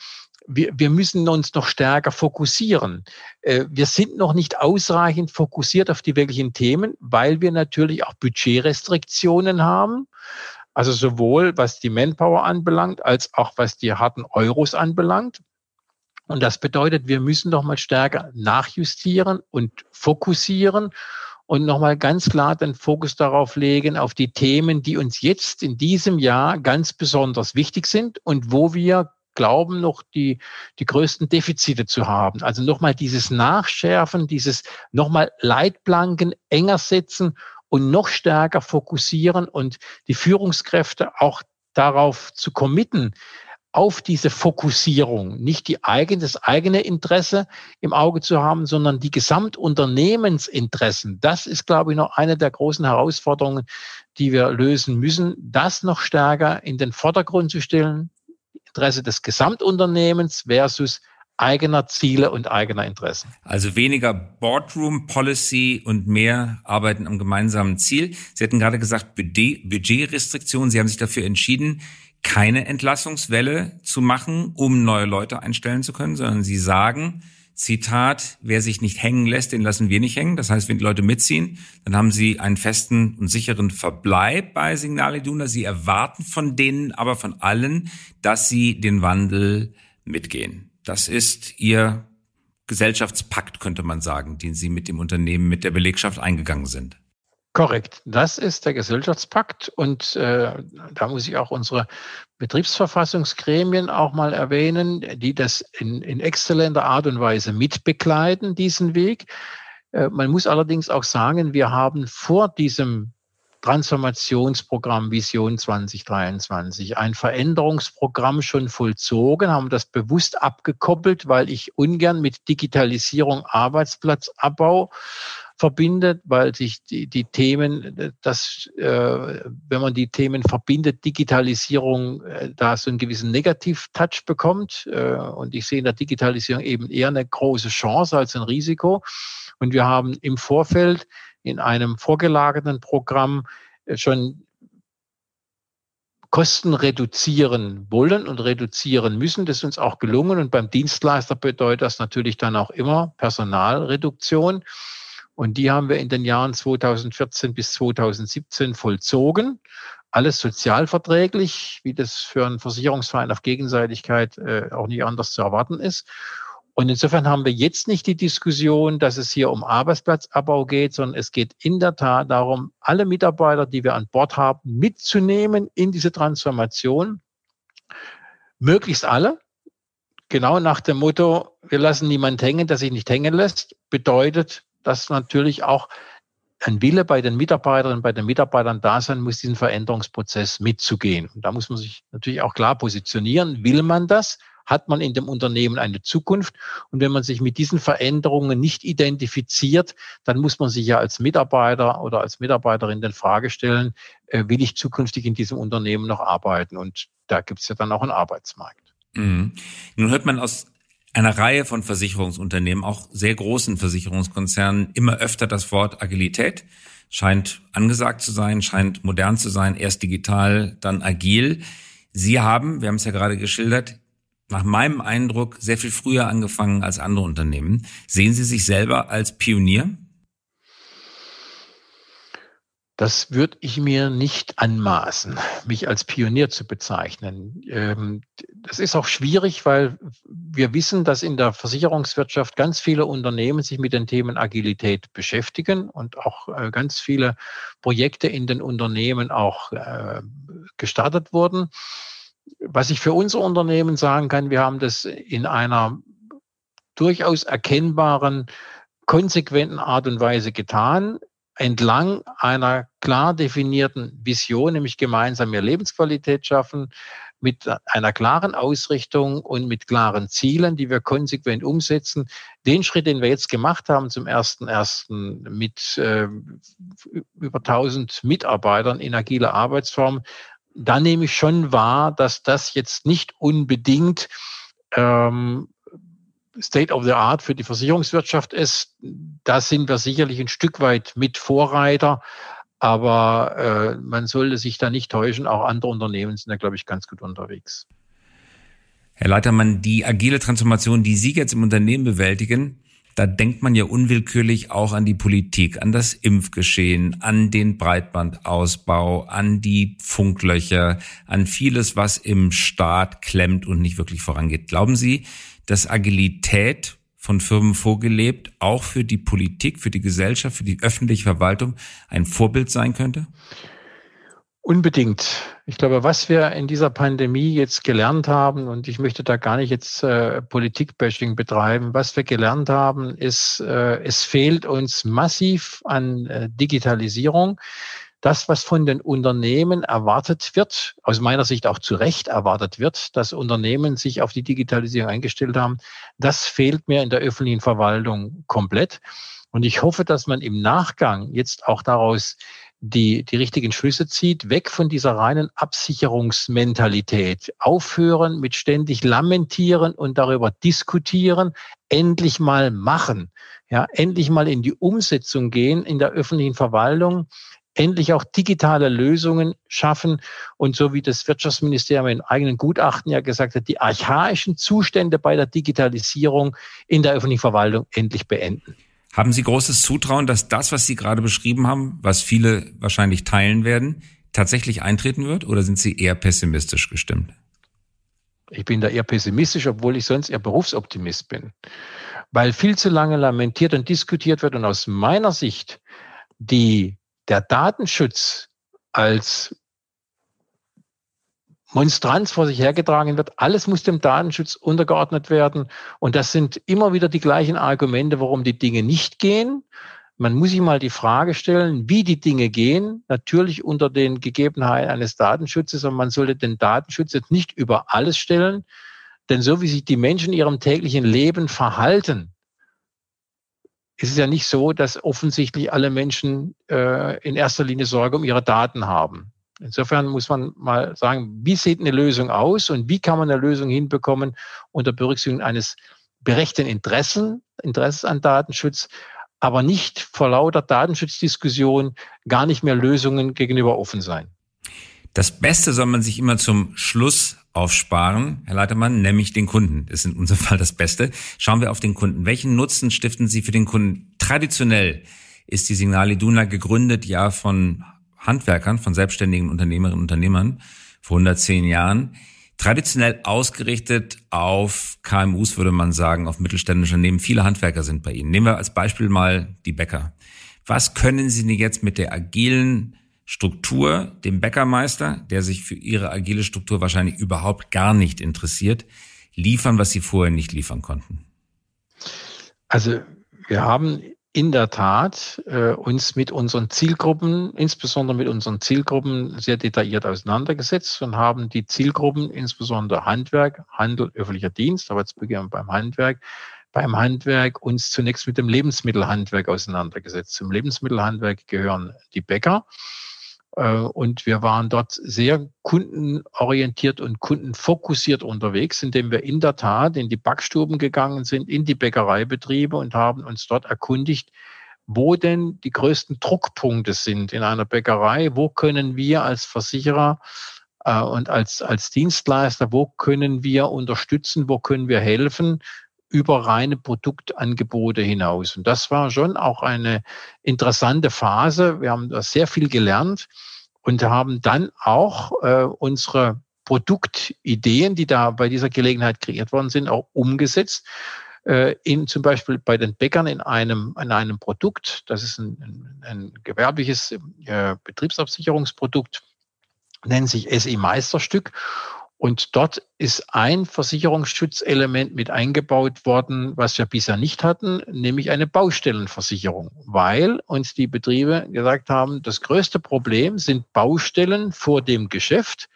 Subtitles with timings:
[0.52, 3.04] wir, wir müssen uns noch stärker fokussieren.
[3.42, 8.14] Äh, wir sind noch nicht ausreichend fokussiert auf die wirklichen Themen, weil wir natürlich auch
[8.14, 10.08] Budgetrestriktionen haben.
[10.74, 15.40] Also sowohl was die Manpower anbelangt, als auch was die harten Euros anbelangt.
[16.26, 20.90] Und das bedeutet, wir müssen noch mal stärker nachjustieren und fokussieren
[21.46, 25.76] und nochmal ganz klar den Fokus darauf legen, auf die Themen, die uns jetzt in
[25.76, 29.10] diesem Jahr ganz besonders wichtig sind und wo wir
[29.40, 30.38] glauben, noch die,
[30.78, 32.42] die größten Defizite zu haben.
[32.42, 37.38] Also nochmal dieses Nachschärfen, dieses nochmal Leitplanken enger setzen
[37.70, 41.40] und noch stärker fokussieren und die Führungskräfte auch
[41.72, 43.14] darauf zu committen,
[43.72, 47.46] auf diese Fokussierung, nicht die eigene, das eigene Interesse
[47.80, 51.18] im Auge zu haben, sondern die Gesamtunternehmensinteressen.
[51.20, 53.64] Das ist, glaube ich, noch eine der großen Herausforderungen,
[54.18, 58.10] die wir lösen müssen, das noch stärker in den Vordergrund zu stellen,
[58.70, 61.00] Interesse des Gesamtunternehmens versus
[61.36, 63.32] eigener Ziele und eigener Interessen.
[63.42, 68.14] Also weniger Boardroom Policy und mehr Arbeiten am gemeinsamen Ziel.
[68.34, 70.70] Sie hatten gerade gesagt, Budgetrestriktionen.
[70.70, 71.80] Sie haben sich dafür entschieden,
[72.22, 77.22] keine Entlassungswelle zu machen, um neue Leute einstellen zu können, sondern Sie sagen,
[77.60, 80.38] Zitat, wer sich nicht hängen lässt, den lassen wir nicht hängen.
[80.38, 84.76] Das heißt, wenn die Leute mitziehen, dann haben sie einen festen und sicheren Verbleib bei
[84.76, 85.46] Signal Iduna.
[85.46, 87.90] Sie erwarten von denen, aber von allen,
[88.22, 90.70] dass sie den Wandel mitgehen.
[90.84, 92.08] Das ist ihr
[92.66, 96.98] Gesellschaftspakt, könnte man sagen, den sie mit dem Unternehmen, mit der Belegschaft eingegangen sind.
[97.52, 100.62] Korrekt, das ist der Gesellschaftspakt und äh,
[100.94, 101.88] da muss ich auch unsere
[102.40, 109.26] Betriebsverfassungsgremien auch mal erwähnen, die das in, in exzellenter Art und Weise mitbegleiten, diesen Weg.
[109.92, 113.12] Äh, man muss allerdings auch sagen, wir haben vor diesem
[113.60, 122.48] Transformationsprogramm Vision 2023, ein Veränderungsprogramm schon vollzogen, haben das bewusst abgekoppelt, weil ich ungern mit
[122.48, 124.90] Digitalisierung Arbeitsplatzabbau
[125.60, 132.50] verbindet, weil sich die, die Themen, das, äh, wenn man die Themen verbindet, Digitalisierung, äh,
[132.56, 134.88] da so einen gewissen Negativ-Touch bekommt.
[134.90, 139.04] Äh, und ich sehe in der Digitalisierung eben eher eine große Chance als ein Risiko.
[139.58, 141.06] Und wir haben im Vorfeld
[141.42, 143.46] in einem vorgelagerten Programm
[143.84, 144.46] äh, schon
[146.30, 149.44] Kosten reduzieren wollen und reduzieren müssen.
[149.44, 150.38] Das ist uns auch gelungen.
[150.38, 154.64] Und beim Dienstleister bedeutet das natürlich dann auch immer Personalreduktion.
[155.40, 159.58] Und die haben wir in den Jahren 2014 bis 2017 vollzogen.
[160.10, 165.80] Alles sozialverträglich, wie das für einen Versicherungsverein auf Gegenseitigkeit äh, auch nicht anders zu erwarten
[165.80, 166.06] ist.
[166.74, 171.18] Und insofern haben wir jetzt nicht die Diskussion, dass es hier um Arbeitsplatzabbau geht, sondern
[171.18, 175.90] es geht in der Tat darum, alle Mitarbeiter, die wir an Bord haben, mitzunehmen in
[175.90, 177.22] diese Transformation.
[178.58, 179.38] Möglichst alle.
[180.28, 185.10] Genau nach dem Motto, wir lassen niemand hängen, der sich nicht hängen lässt, bedeutet, dass
[185.10, 185.88] natürlich auch
[186.62, 191.30] ein Wille bei den Mitarbeiterinnen, bei den Mitarbeitern da sein muss, diesen Veränderungsprozess mitzugehen.
[191.34, 193.64] Und da muss man sich natürlich auch klar positionieren.
[193.64, 194.38] Will man das?
[194.70, 196.54] hat man in dem Unternehmen eine Zukunft.
[196.90, 201.18] Und wenn man sich mit diesen Veränderungen nicht identifiziert, dann muss man sich ja als
[201.18, 203.94] Mitarbeiter oder als Mitarbeiterin den Frage stellen,
[204.28, 206.76] äh, will ich zukünftig in diesem Unternehmen noch arbeiten?
[206.76, 208.94] Und da gibt es ja dann auch einen Arbeitsmarkt.
[209.14, 209.54] Mhm.
[209.96, 210.66] Nun hört man aus
[211.12, 216.64] einer Reihe von Versicherungsunternehmen, auch sehr großen Versicherungskonzernen, immer öfter das Wort Agilität.
[217.08, 221.62] Scheint angesagt zu sein, scheint modern zu sein, erst digital, dann agil.
[222.12, 223.98] Sie haben, wir haben es ja gerade geschildert,
[224.48, 227.86] nach meinem Eindruck sehr viel früher angefangen als andere Unternehmen.
[228.06, 229.90] Sehen Sie sich selber als Pionier?
[233.00, 237.62] Das würde ich mir nicht anmaßen, mich als Pionier zu bezeichnen.
[237.66, 238.20] Ähm,
[238.56, 243.78] das ist auch schwierig, weil wir wissen, dass in der Versicherungswirtschaft ganz viele Unternehmen sich
[243.78, 247.36] mit den Themen Agilität beschäftigen und auch äh, ganz viele
[247.80, 250.20] Projekte in den Unternehmen auch äh,
[250.76, 251.70] gestartet wurden
[252.58, 255.98] was ich für unser Unternehmen sagen kann, wir haben das in einer
[256.94, 258.46] durchaus erkennbaren,
[259.06, 261.18] konsequenten Art und Weise getan,
[261.60, 266.88] entlang einer klar definierten Vision, nämlich gemeinsam mehr Lebensqualität schaffen,
[267.40, 272.28] mit einer klaren Ausrichtung und mit klaren Zielen, die wir konsequent umsetzen.
[272.64, 276.28] Den Schritt, den wir jetzt gemacht haben zum ersten ersten mit äh,
[277.38, 280.22] über 1000 Mitarbeitern in agiler Arbeitsform,
[280.74, 284.28] da nehme ich schon wahr, dass das jetzt nicht unbedingt
[284.96, 285.68] ähm,
[286.62, 288.96] State of the Art für die Versicherungswirtschaft ist.
[289.44, 292.22] Da sind wir sicherlich ein Stück weit mit Vorreiter.
[292.78, 295.46] Aber äh, man sollte sich da nicht täuschen.
[295.46, 297.86] Auch andere Unternehmen sind da, glaube ich, ganz gut unterwegs.
[299.14, 302.80] Herr Leitermann, die agile Transformation, die Sie jetzt im Unternehmen bewältigen,
[303.20, 309.24] da denkt man ja unwillkürlich auch an die Politik, an das Impfgeschehen, an den Breitbandausbau,
[309.24, 314.68] an die Funklöcher, an vieles, was im Staat klemmt und nicht wirklich vorangeht.
[314.68, 315.26] Glauben Sie,
[315.66, 321.24] dass Agilität von Firmen vorgelebt auch für die Politik, für die Gesellschaft, für die öffentliche
[321.24, 321.76] Verwaltung
[322.08, 323.26] ein Vorbild sein könnte?
[324.62, 325.26] Unbedingt.
[325.64, 329.56] Ich glaube, was wir in dieser Pandemie jetzt gelernt haben, und ich möchte da gar
[329.56, 335.80] nicht jetzt äh, Politikbashing betreiben, was wir gelernt haben, ist, äh, es fehlt uns massiv
[335.86, 337.58] an äh, Digitalisierung.
[338.20, 343.16] Das, was von den Unternehmen erwartet wird, aus meiner Sicht auch zu Recht erwartet wird,
[343.16, 345.78] dass Unternehmen sich auf die Digitalisierung eingestellt haben,
[346.18, 349.00] das fehlt mir in der öffentlichen Verwaltung komplett.
[349.52, 352.36] Und ich hoffe, dass man im Nachgang jetzt auch daraus
[352.80, 357.52] die, die richtigen Schlüsse zieht, weg von dieser reinen Absicherungsmentalität.
[357.58, 361.52] Aufhören mit ständig lamentieren und darüber diskutieren,
[361.90, 363.30] endlich mal machen.
[363.68, 367.28] Ja, endlich mal in die Umsetzung gehen in der öffentlichen Verwaltung,
[367.74, 370.20] endlich auch digitale Lösungen schaffen
[370.56, 375.36] und so wie das Wirtschaftsministerium in eigenen Gutachten ja gesagt hat, die archaischen Zustände bei
[375.36, 376.56] der Digitalisierung
[376.88, 378.76] in der öffentlichen Verwaltung endlich beenden.
[379.12, 383.64] Haben Sie großes Zutrauen, dass das, was Sie gerade beschrieben haben, was viele wahrscheinlich teilen
[383.64, 387.32] werden, tatsächlich eintreten wird oder sind Sie eher pessimistisch gestimmt?
[388.50, 391.52] Ich bin da eher pessimistisch, obwohl ich sonst eher Berufsoptimist bin.
[392.32, 395.80] Weil viel zu lange lamentiert und diskutiert wird und aus meiner Sicht
[396.38, 396.96] die,
[397.28, 398.48] der Datenschutz
[398.92, 399.56] als
[401.72, 403.38] Monstranz vor sich hergetragen wird.
[403.38, 405.66] Alles muss dem Datenschutz untergeordnet werden.
[405.98, 409.62] Und das sind immer wieder die gleichen Argumente, warum die Dinge nicht gehen.
[410.16, 414.90] Man muss sich mal die Frage stellen, wie die Dinge gehen, natürlich unter den Gegebenheiten
[414.90, 415.84] eines Datenschutzes.
[415.84, 418.64] Und man sollte den Datenschutz jetzt nicht über alles stellen.
[419.28, 422.32] Denn so wie sich die Menschen in ihrem täglichen Leben verhalten,
[423.96, 428.24] ist es ja nicht so, dass offensichtlich alle Menschen äh, in erster Linie Sorge um
[428.24, 429.32] ihre Daten haben.
[429.60, 433.40] Insofern muss man mal sagen, wie sieht eine Lösung aus und wie kann man eine
[433.40, 434.34] Lösung hinbekommen
[434.72, 435.76] unter Berücksichtigung eines
[436.20, 438.88] berechten Interessen, Interesses an Datenschutz,
[439.38, 441.94] aber nicht vor lauter Datenschutzdiskussion
[442.28, 444.28] gar nicht mehr Lösungen gegenüber offen sein.
[445.12, 449.86] Das Beste soll man sich immer zum Schluss aufsparen, Herr Leitermann, nämlich den Kunden.
[449.86, 451.10] Das ist in unserem Fall das Beste.
[451.38, 452.26] Schauen wir auf den Kunden.
[452.26, 454.14] Welchen Nutzen stiften Sie für den Kunden?
[454.18, 455.02] Traditionell
[455.46, 457.84] ist die Signal Iduna gegründet, ja, von
[458.20, 460.62] Handwerkern, von selbstständigen Unternehmerinnen und Unternehmern
[461.00, 462.16] vor 110 Jahren.
[462.58, 467.18] Traditionell ausgerichtet auf KMUs, würde man sagen, auf mittelständische Unternehmen.
[467.18, 468.30] Viele Handwerker sind bei Ihnen.
[468.30, 470.12] Nehmen wir als Beispiel mal die Bäcker.
[470.66, 476.10] Was können Sie denn jetzt mit der agilen Struktur, dem Bäckermeister, der sich für Ihre
[476.10, 478.84] agile Struktur wahrscheinlich überhaupt gar nicht interessiert,
[479.34, 481.24] liefern, was Sie vorher nicht liefern konnten?
[482.68, 483.00] Also
[483.48, 484.02] wir haben
[484.32, 491.02] in der Tat äh, uns mit unseren Zielgruppen, insbesondere mit unseren Zielgruppen, sehr detailliert auseinandergesetzt
[491.02, 496.20] und haben die Zielgruppen, insbesondere Handwerk, Handel, öffentlicher Dienst, aber jetzt beginnen wir beim Handwerk,
[496.72, 500.34] beim Handwerk uns zunächst mit dem Lebensmittelhandwerk auseinandergesetzt.
[500.34, 502.66] Zum Lebensmittelhandwerk gehören die Bäcker.
[503.56, 509.96] Äh, und wir waren dort sehr kundenorientiert und kundenfokussiert unterwegs, indem wir in der Tat
[509.96, 514.30] in die Backstuben gegangen sind, in die Bäckereibetriebe und haben uns dort erkundigt,
[514.86, 520.20] wo denn die größten Druckpunkte sind in einer Bäckerei, wo können wir als Versicherer
[520.84, 525.60] äh, und als, als Dienstleister, wo können wir unterstützen, wo können wir helfen,
[526.10, 528.56] über reine Produktangebote hinaus.
[528.56, 530.02] Und das war schon auch eine
[530.42, 531.80] interessante Phase.
[531.80, 533.28] Wir haben da sehr viel gelernt
[533.80, 539.88] und haben dann auch äh, unsere Produktideen, die da bei dieser Gelegenheit kreiert worden sind,
[539.88, 540.86] auch umgesetzt.
[541.44, 545.56] Äh, in zum Beispiel bei den Bäckern in einem, in einem Produkt, das ist ein,
[545.62, 547.12] ein, ein gewerbliches
[547.46, 549.22] äh, Betriebsabsicherungsprodukt,
[550.04, 551.52] nennt sich SI Meisterstück.
[552.20, 558.46] Und dort ist ein Versicherungsschutzelement mit eingebaut worden, was wir bisher nicht hatten, nämlich eine
[558.46, 565.70] Baustellenversicherung, weil uns die Betriebe gesagt haben, das größte Problem sind Baustellen vor dem Geschäft.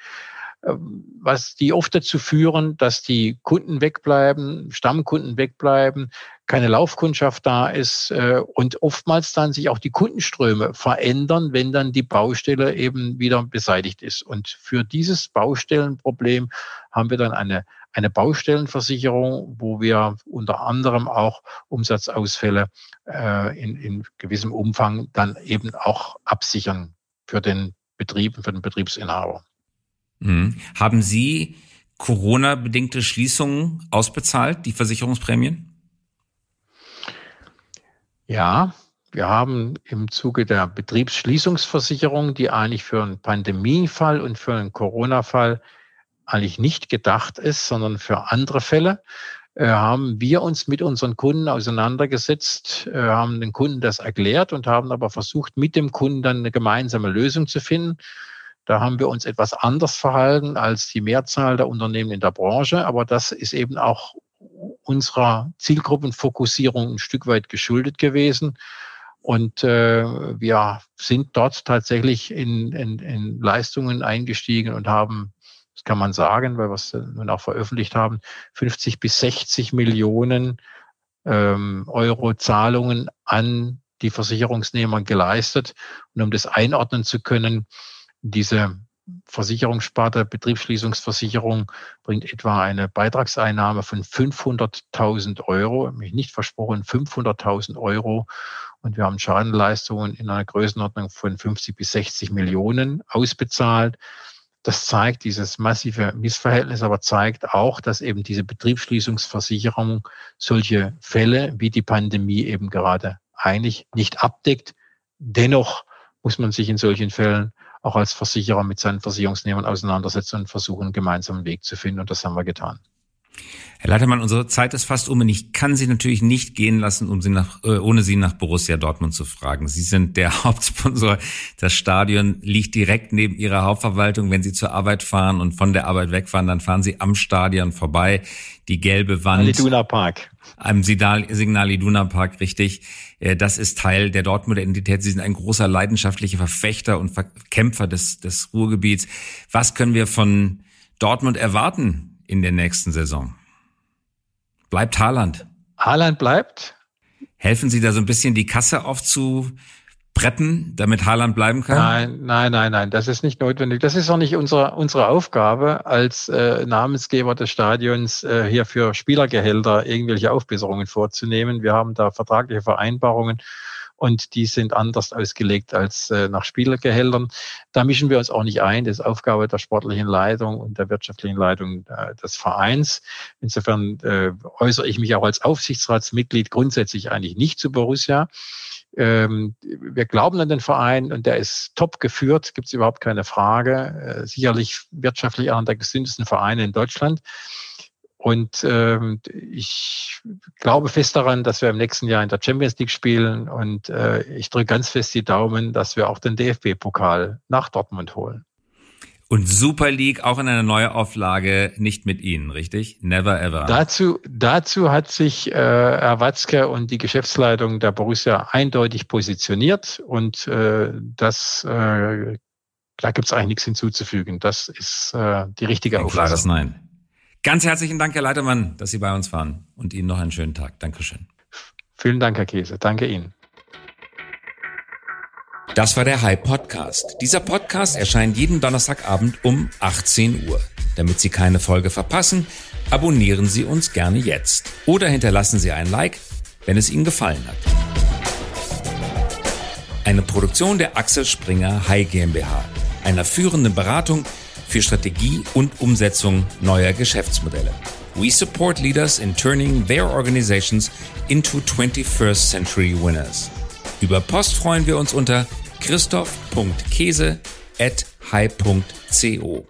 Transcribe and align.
Was 0.67 1.55
die 1.55 1.73
oft 1.73 1.95
dazu 1.95 2.19
führen, 2.19 2.77
dass 2.77 3.03
die 3.03 3.39
Kunden 3.43 3.81
wegbleiben, 3.81 4.71
Stammkunden 4.71 5.37
wegbleiben, 5.37 6.11
keine 6.47 6.69
Laufkundschaft 6.69 7.47
da 7.47 7.69
ist 7.69 8.11
äh, 8.11 8.41
und 8.55 8.83
oftmals 8.83 9.33
dann 9.33 9.53
sich 9.53 9.69
auch 9.69 9.79
die 9.79 9.91
Kundenströme 9.91 10.75
verändern, 10.75 11.53
wenn 11.53 11.73
dann 11.73 11.93
die 11.93 12.03
Baustelle 12.03 12.75
eben 12.75 13.19
wieder 13.19 13.43
beseitigt 13.45 14.03
ist. 14.03 14.23
Und 14.23 14.49
für 14.49 14.85
dieses 14.85 15.29
Baustellenproblem 15.29 16.51
haben 16.93 17.11
wir 17.11 17.17
dann 17.17 17.33
eine, 17.33 17.65
eine 17.93 18.11
Baustellenversicherung, 18.11 19.57
wo 19.59 19.81
wir 19.81 20.17
unter 20.27 20.61
anderem 20.61 21.09
auch 21.09 21.43
Umsatzausfälle 21.69 22.67
äh, 23.07 23.59
in, 23.59 23.77
in 23.77 24.05
gewissem 24.19 24.53
Umfang 24.53 25.09
dann 25.13 25.37
eben 25.45 25.75
auch 25.75 26.17
absichern 26.25 26.95
für 27.27 27.41
den 27.41 27.75
Betrieb, 27.97 28.37
für 28.37 28.53
den 28.53 28.61
Betriebsinhaber. 28.61 29.45
Mhm. 30.25 30.57
Haben 30.79 31.03
Sie 31.03 31.57
Corona-bedingte 31.99 33.03
Schließungen 33.03 33.87
ausbezahlt, 33.91 34.67
die 34.67 34.73
Versicherungsprämien? 34.73 35.71
Ja, 38.27 38.75
wir 39.13 39.29
haben 39.29 39.75
im 39.85 40.11
Zuge 40.11 40.47
der 40.47 40.67
Betriebsschließungsversicherung, 40.67 42.35
die 42.35 42.51
eigentlich 42.51 42.83
für 42.83 43.03
einen 43.03 43.21
Pandemiefall 43.21 44.21
und 44.21 44.39
für 44.39 44.55
einen 44.55 44.73
Corona-Fall 44.73 45.61
eigentlich 46.25 46.59
nicht 46.59 46.89
gedacht 46.89 47.39
ist, 47.39 47.69
sondern 47.69 47.99
für 47.99 48.33
andere 48.33 48.63
Fälle, 48.63 49.03
äh, 49.55 49.67
haben 49.69 50.21
wir 50.23 50.41
uns 50.41 50.67
mit 50.67 50.81
unseren 50.81 51.17
Kunden 51.17 51.49
auseinandergesetzt, 51.49 52.89
äh, 52.93 52.99
haben 52.99 53.41
den 53.43 53.53
Kunden 53.53 53.83
das 53.83 53.99
erklärt 53.99 54.55
und 54.55 54.67
haben 54.67 54.91
aber 54.91 55.11
versucht, 55.11 55.59
mit 55.59 55.77
dem 55.77 55.93
Kunden 55.93 56.23
dann 56.23 56.39
eine 56.39 56.51
gemeinsame 56.51 57.09
Lösung 57.09 57.47
zu 57.47 57.61
finden. 57.61 57.99
Da 58.67 58.81
haben 58.81 58.99
wir 58.99 59.09
uns 59.09 59.25
etwas 59.27 59.53
anders 59.53 59.97
verhalten 59.97 60.57
als 60.57 60.89
die 60.89 61.01
Mehrzahl 61.01 61.57
der 61.57 61.69
Unternehmen 61.69 62.13
in 62.13 62.21
der 62.21 62.33
Branche, 62.33 62.87
aber 62.87 63.05
das 63.05 63.33
ist 63.33 63.53
eben 63.53 63.77
auch 63.77 64.15
unserer 64.83 65.53
Zielgruppenfokussierung 65.59 66.95
ein 66.95 66.99
Stück 66.99 67.27
weit 67.27 67.49
geschuldet 67.49 67.99
gewesen. 67.99 68.59
Und 69.21 69.65
äh, 69.65 70.05
wir 70.05 70.83
sind 70.97 71.31
dort 71.33 71.65
tatsächlich 71.65 72.31
in, 72.31 72.73
in, 72.73 72.99
in 72.99 73.41
Leistungen 73.41 74.03
eingestiegen 74.03 74.75
und 74.75 74.87
haben, 74.87 75.33
das 75.75 75.85
kann 75.85 75.97
man 75.97 76.13
sagen, 76.13 76.59
weil 76.59 76.69
wir 76.69 76.75
es 76.75 76.93
nun 76.93 77.31
auch 77.31 77.41
veröffentlicht 77.41 77.95
haben, 77.95 78.21
50 78.53 79.01
bis 79.01 79.19
60 79.21 79.73
Millionen 79.73 80.59
ähm, 81.25 81.85
Euro 81.89 82.35
Zahlungen 82.35 83.09
an 83.25 83.81
die 84.03 84.11
Versicherungsnehmer 84.11 85.03
geleistet. 85.03 85.73
Und 86.15 86.21
um 86.21 86.31
das 86.31 86.47
einordnen 86.47 87.05
zu 87.05 87.21
können, 87.21 87.67
diese 88.25 88.79
Versicherungssparte, 89.27 90.25
Betriebsschließungsversicherung 90.25 91.71
bringt 92.03 92.33
etwa 92.33 92.63
eine 92.63 92.89
Beitragseinnahme 92.89 93.83
von 93.83 94.03
500.000 94.03 95.45
Euro, 95.47 95.93
mich 95.93 96.15
nicht 96.15 96.31
versprochen, 96.31 96.85
500.000 96.85 97.77
Euro. 97.77 98.27
Und 98.81 98.97
wir 98.97 99.05
haben 99.05 99.19
Schadenleistungen 99.19 100.15
in 100.15 100.31
einer 100.31 100.45
Größenordnung 100.45 101.11
von 101.11 101.37
50 101.37 101.77
bis 101.77 101.93
60 101.93 102.31
Millionen 102.31 103.03
ausbezahlt. 103.07 103.99
Das 104.63 104.87
zeigt 104.87 105.25
dieses 105.25 105.59
massive 105.59 106.15
Missverhältnis, 106.17 106.83
aber 106.83 107.03
zeigt 107.03 107.51
auch, 107.51 107.83
dass 107.83 108.01
eben 108.01 108.23
diese 108.23 108.45
Betriebsschließungsversicherung 108.45 110.09
solche 110.39 110.97
Fälle 111.01 111.53
wie 111.59 111.69
die 111.69 111.83
Pandemie 111.83 112.45
eben 112.45 112.71
gerade 112.71 113.19
eigentlich 113.35 113.87
nicht 113.95 114.23
abdeckt. 114.23 114.75
Dennoch 115.19 115.85
muss 116.23 116.39
man 116.39 116.53
sich 116.53 116.71
in 116.71 116.79
solchen 116.79 117.11
Fällen 117.11 117.53
auch 117.85 117.97
als 117.97 118.15
Versicherer 118.15 118.65
mit 118.65 118.81
seinen 118.81 119.01
Versicherungsnehmern 119.01 119.67
auseinandersetzen 119.67 120.37
und 120.41 120.49
versuchen, 120.49 120.85
einen 120.85 120.93
gemeinsamen 120.93 121.45
Weg 121.45 121.65
zu 121.65 121.77
finden. 121.77 122.01
Und 122.01 122.11
das 122.11 122.25
haben 122.25 122.35
wir 122.35 122.45
getan. 122.45 122.81
Herr 123.85 123.91
Leitermann, 123.91 124.23
unsere 124.23 124.47
Zeit 124.47 124.73
ist 124.73 124.85
fast 124.85 125.11
um 125.11 125.21
und 125.21 125.29
ich 125.29 125.53
kann 125.53 125.77
Sie 125.77 125.87
natürlich 125.87 126.23
nicht 126.23 126.55
gehen 126.55 126.79
lassen, 126.79 127.11
um 127.11 127.21
Sie 127.21 127.29
nach, 127.29 127.63
äh, 127.65 127.77
ohne 127.77 128.03
Sie 128.03 128.17
nach 128.17 128.33
Borussia 128.33 128.79
Dortmund 128.79 129.13
zu 129.13 129.27
fragen. 129.27 129.69
Sie 129.69 129.83
sind 129.83 130.17
der 130.17 130.45
Hauptsponsor. 130.45 131.19
Das 131.59 131.75
Stadion 131.75 132.37
liegt 132.41 132.75
direkt 132.75 133.13
neben 133.13 133.37
Ihrer 133.37 133.65
Hauptverwaltung. 133.65 134.31
Wenn 134.31 134.43
Sie 134.43 134.55
zur 134.55 134.73
Arbeit 134.73 135.03
fahren 135.03 135.39
und 135.39 135.53
von 135.53 135.75
der 135.75 135.87
Arbeit 135.87 136.13
wegfahren, 136.13 136.47
dann 136.47 136.61
fahren 136.61 136.83
Sie 136.83 136.99
am 137.03 137.15
Stadion 137.15 137.73
vorbei. 137.73 138.23
Die 138.69 138.81
gelbe 138.81 139.23
Wand. 139.27 139.47
Iduna 139.47 139.83
Park. 139.83 140.31
Am 140.57 140.83
Signal 140.83 141.71
Iduna 141.71 142.07
Park, 142.07 142.41
richtig. 142.41 142.81
Äh, 143.21 143.37
das 143.37 143.59
ist 143.59 143.77
Teil 143.77 144.11
der 144.11 144.23
Dortmunder 144.23 144.63
Identität. 144.63 145.03
Sie 145.03 145.11
sind 145.11 145.21
ein 145.21 145.35
großer 145.35 145.69
leidenschaftlicher 145.69 146.39
Verfechter 146.39 146.99
und 146.99 147.13
Kämpfer 147.51 147.87
des, 147.87 148.19
des 148.19 148.49
Ruhrgebiets. 148.55 149.09
Was 149.51 149.75
können 149.75 149.93
wir 149.93 150.07
von 150.07 150.61
Dortmund 150.99 151.37
erwarten 151.37 152.17
in 152.27 152.41
der 152.41 152.53
nächsten 152.53 152.91
Saison? 152.91 153.35
Bleibt 154.75 154.99
Haaland? 154.99 155.47
Haaland 155.79 156.19
bleibt. 156.19 156.75
Helfen 157.37 157.71
Sie 157.71 157.81
da 157.81 157.93
so 157.93 158.01
ein 158.01 158.07
bisschen 158.07 158.35
die 158.35 158.45
Kasse 158.45 158.85
aufzupreppen, 158.85 160.73
damit 160.75 161.05
Haaland 161.05 161.37
bleiben 161.37 161.63
kann? 161.63 161.77
Nein, 161.77 162.19
nein, 162.23 162.51
nein, 162.51 162.73
nein, 162.73 162.91
das 162.91 163.07
ist 163.07 163.23
nicht 163.23 163.41
notwendig. 163.41 163.79
Das 163.79 163.95
ist 163.95 164.11
auch 164.11 164.17
nicht 164.17 164.35
unsere, 164.35 164.75
unsere 164.75 165.07
Aufgabe 165.07 165.87
als 165.87 166.29
äh, 166.29 166.67
Namensgeber 166.67 167.37
des 167.37 167.51
Stadions, 167.51 168.25
äh, 168.25 168.49
hier 168.51 168.65
für 168.65 168.95
Spielergehälter 168.95 169.87
irgendwelche 169.87 170.33
Aufbesserungen 170.33 170.89
vorzunehmen. 170.89 171.63
Wir 171.63 171.73
haben 171.73 171.95
da 171.95 172.11
vertragliche 172.11 172.63
Vereinbarungen 172.63 173.39
und 173.97 174.35
die 174.35 174.47
sind 174.47 174.75
anders 174.75 175.13
ausgelegt 175.13 175.75
als 175.75 176.11
äh, 176.11 176.29
nach 176.29 176.45
Spielergehältern. 176.45 177.29
Da 177.73 177.85
mischen 177.85 178.11
wir 178.11 178.19
uns 178.19 178.31
auch 178.31 178.43
nicht 178.43 178.63
ein. 178.63 178.85
Das 178.85 178.99
ist 178.99 179.05
Aufgabe 179.05 179.49
der 179.49 179.59
sportlichen 179.59 180.07
Leitung 180.07 180.59
und 180.59 180.79
der 180.79 180.91
wirtschaftlichen 180.91 181.37
Leitung 181.37 181.85
äh, 181.89 182.15
des 182.17 182.37
Vereins. 182.37 183.03
Insofern 183.41 183.99
äh, 184.03 184.33
äußere 184.59 184.87
ich 184.89 184.99
mich 184.99 185.15
auch 185.15 185.25
als 185.25 185.43
Aufsichtsratsmitglied 185.43 186.51
grundsätzlich 186.51 187.11
eigentlich 187.11 187.37
nicht 187.37 187.59
zu 187.59 187.71
Borussia. 187.71 188.29
Ähm, 188.97 189.57
wir 189.61 190.05
glauben 190.05 190.41
an 190.41 190.49
den 190.49 190.61
Verein 190.61 191.13
und 191.13 191.27
der 191.27 191.37
ist 191.37 191.73
top 191.75 191.99
geführt, 191.99 192.55
gibt 192.55 192.67
es 192.67 192.73
überhaupt 192.73 193.01
keine 193.01 193.25
Frage. 193.25 194.23
Äh, 194.23 194.27
sicherlich 194.27 194.83
wirtschaftlich 194.91 195.51
einer 195.51 195.65
der 195.65 195.77
gesündesten 195.77 196.27
Vereine 196.27 196.65
in 196.65 196.73
Deutschland. 196.73 197.21
Und 198.25 198.65
ähm, 198.67 199.21
ich 199.35 200.23
glaube 200.59 200.89
fest 200.89 201.15
daran, 201.15 201.45
dass 201.45 201.61
wir 201.61 201.69
im 201.69 201.77
nächsten 201.77 202.09
Jahr 202.09 202.23
in 202.23 202.31
der 202.31 202.41
Champions 202.43 202.79
League 202.79 202.91
spielen. 202.91 203.51
Und 203.51 203.91
äh, 203.91 204.23
ich 204.23 204.49
drücke 204.49 204.65
ganz 204.65 204.89
fest 204.89 205.13
die 205.13 205.23
Daumen, 205.23 205.75
dass 205.75 205.95
wir 205.97 206.09
auch 206.09 206.19
den 206.19 206.35
DFB-Pokal 206.35 207.43
nach 207.49 207.69
Dortmund 207.69 208.17
holen. 208.17 208.47
Und 209.29 209.47
Super 209.47 209.91
League 209.91 210.25
auch 210.25 210.39
in 210.39 210.49
einer 210.49 210.63
Neuauflage 210.63 211.75
nicht 211.77 212.07
mit 212.07 212.23
Ihnen, 212.23 212.51
richtig? 212.51 213.01
Never 213.03 213.43
ever. 213.43 213.67
Dazu, 213.67 214.19
dazu 214.27 214.91
hat 214.91 215.11
sich 215.11 215.53
äh, 215.53 215.55
Herr 215.55 216.19
Watzke 216.19 216.69
und 216.69 216.91
die 216.91 216.99
Geschäftsleitung 216.99 217.79
der 217.79 217.93
Borussia 217.93 218.49
eindeutig 218.53 219.07
positioniert 219.07 220.03
und 220.07 220.47
äh, 220.47 220.93
das 220.95 221.63
äh, 221.65 222.39
da 222.97 223.11
gibt 223.11 223.27
es 223.27 223.35
eigentlich 223.35 223.49
nichts 223.49 223.65
hinzuzufügen. 223.65 224.39
Das 224.39 224.69
ist 224.69 225.13
äh, 225.13 225.45
die 225.59 225.67
richtige 225.67 225.99
Ein 225.99 226.07
Auffassung. 226.07 226.25
Klares 226.25 226.45
Nein. 226.47 226.94
Ganz 227.45 227.67
herzlichen 227.67 227.99
Dank, 227.99 228.15
Herr 228.15 228.23
Leitermann, 228.23 228.75
dass 228.79 228.91
Sie 228.91 228.97
bei 228.97 229.15
uns 229.15 229.31
waren 229.31 229.67
und 229.77 229.93
Ihnen 229.93 230.09
noch 230.09 230.19
einen 230.19 230.33
schönen 230.33 230.55
Tag. 230.55 230.81
Dankeschön. 230.81 231.29
Vielen 231.95 232.19
Dank, 232.19 232.39
Herr 232.39 232.47
Käse. 232.47 232.79
Danke 232.79 233.07
Ihnen. 233.07 233.35
Das 235.75 235.95
war 235.99 236.07
der 236.07 236.23
Hype 236.23 236.43
Podcast. 236.43 237.17
Dieser 237.21 237.41
Podcast 237.41 237.97
erscheint 237.97 238.39
jeden 238.39 238.63
Donnerstagabend 238.63 239.45
um 239.45 239.69
18 239.81 240.49
Uhr. 240.49 240.59
Damit 240.97 241.21
Sie 241.21 241.29
keine 241.29 241.61
Folge 241.61 241.91
verpassen, 241.91 242.47
abonnieren 242.89 243.45
Sie 243.45 243.65
uns 243.65 243.93
gerne 243.93 244.21
jetzt 244.21 244.71
oder 244.87 245.09
hinterlassen 245.09 245.59
Sie 245.59 245.71
ein 245.71 245.91
Like, 245.91 246.19
wenn 246.65 246.79
es 246.79 246.89
Ihnen 246.89 247.05
gefallen 247.05 247.45
hat. 247.47 247.57
Eine 250.07 250.23
Produktion 250.23 250.79
der 250.79 250.97
Axel 250.97 251.27
Springer 251.27 251.89
High 251.89 252.11
GmbH, 252.11 252.65
einer 253.05 253.27
führenden 253.27 253.75
Beratung 253.75 254.25
für 254.75 254.83
Strategie 254.83 255.41
und 255.55 255.71
Umsetzung 255.81 256.45
neuer 256.61 256.93
Geschäftsmodelle. 256.93 257.73
We 258.17 258.29
support 258.29 258.81
leaders 258.81 259.21
in 259.21 259.33
turning 259.37 259.87
their 259.87 260.11
organizations 260.11 260.91
into 261.29 261.59
21st 261.59 262.51
century 262.51 262.93
winners. 263.01 263.53
Über 264.01 264.21
Post 264.21 264.55
freuen 264.55 264.85
wir 264.85 264.99
uns 264.99 265.15
unter 265.15 265.47
christoph.käse 265.81 267.39
at 267.79 268.05
high.co. 268.33 269.65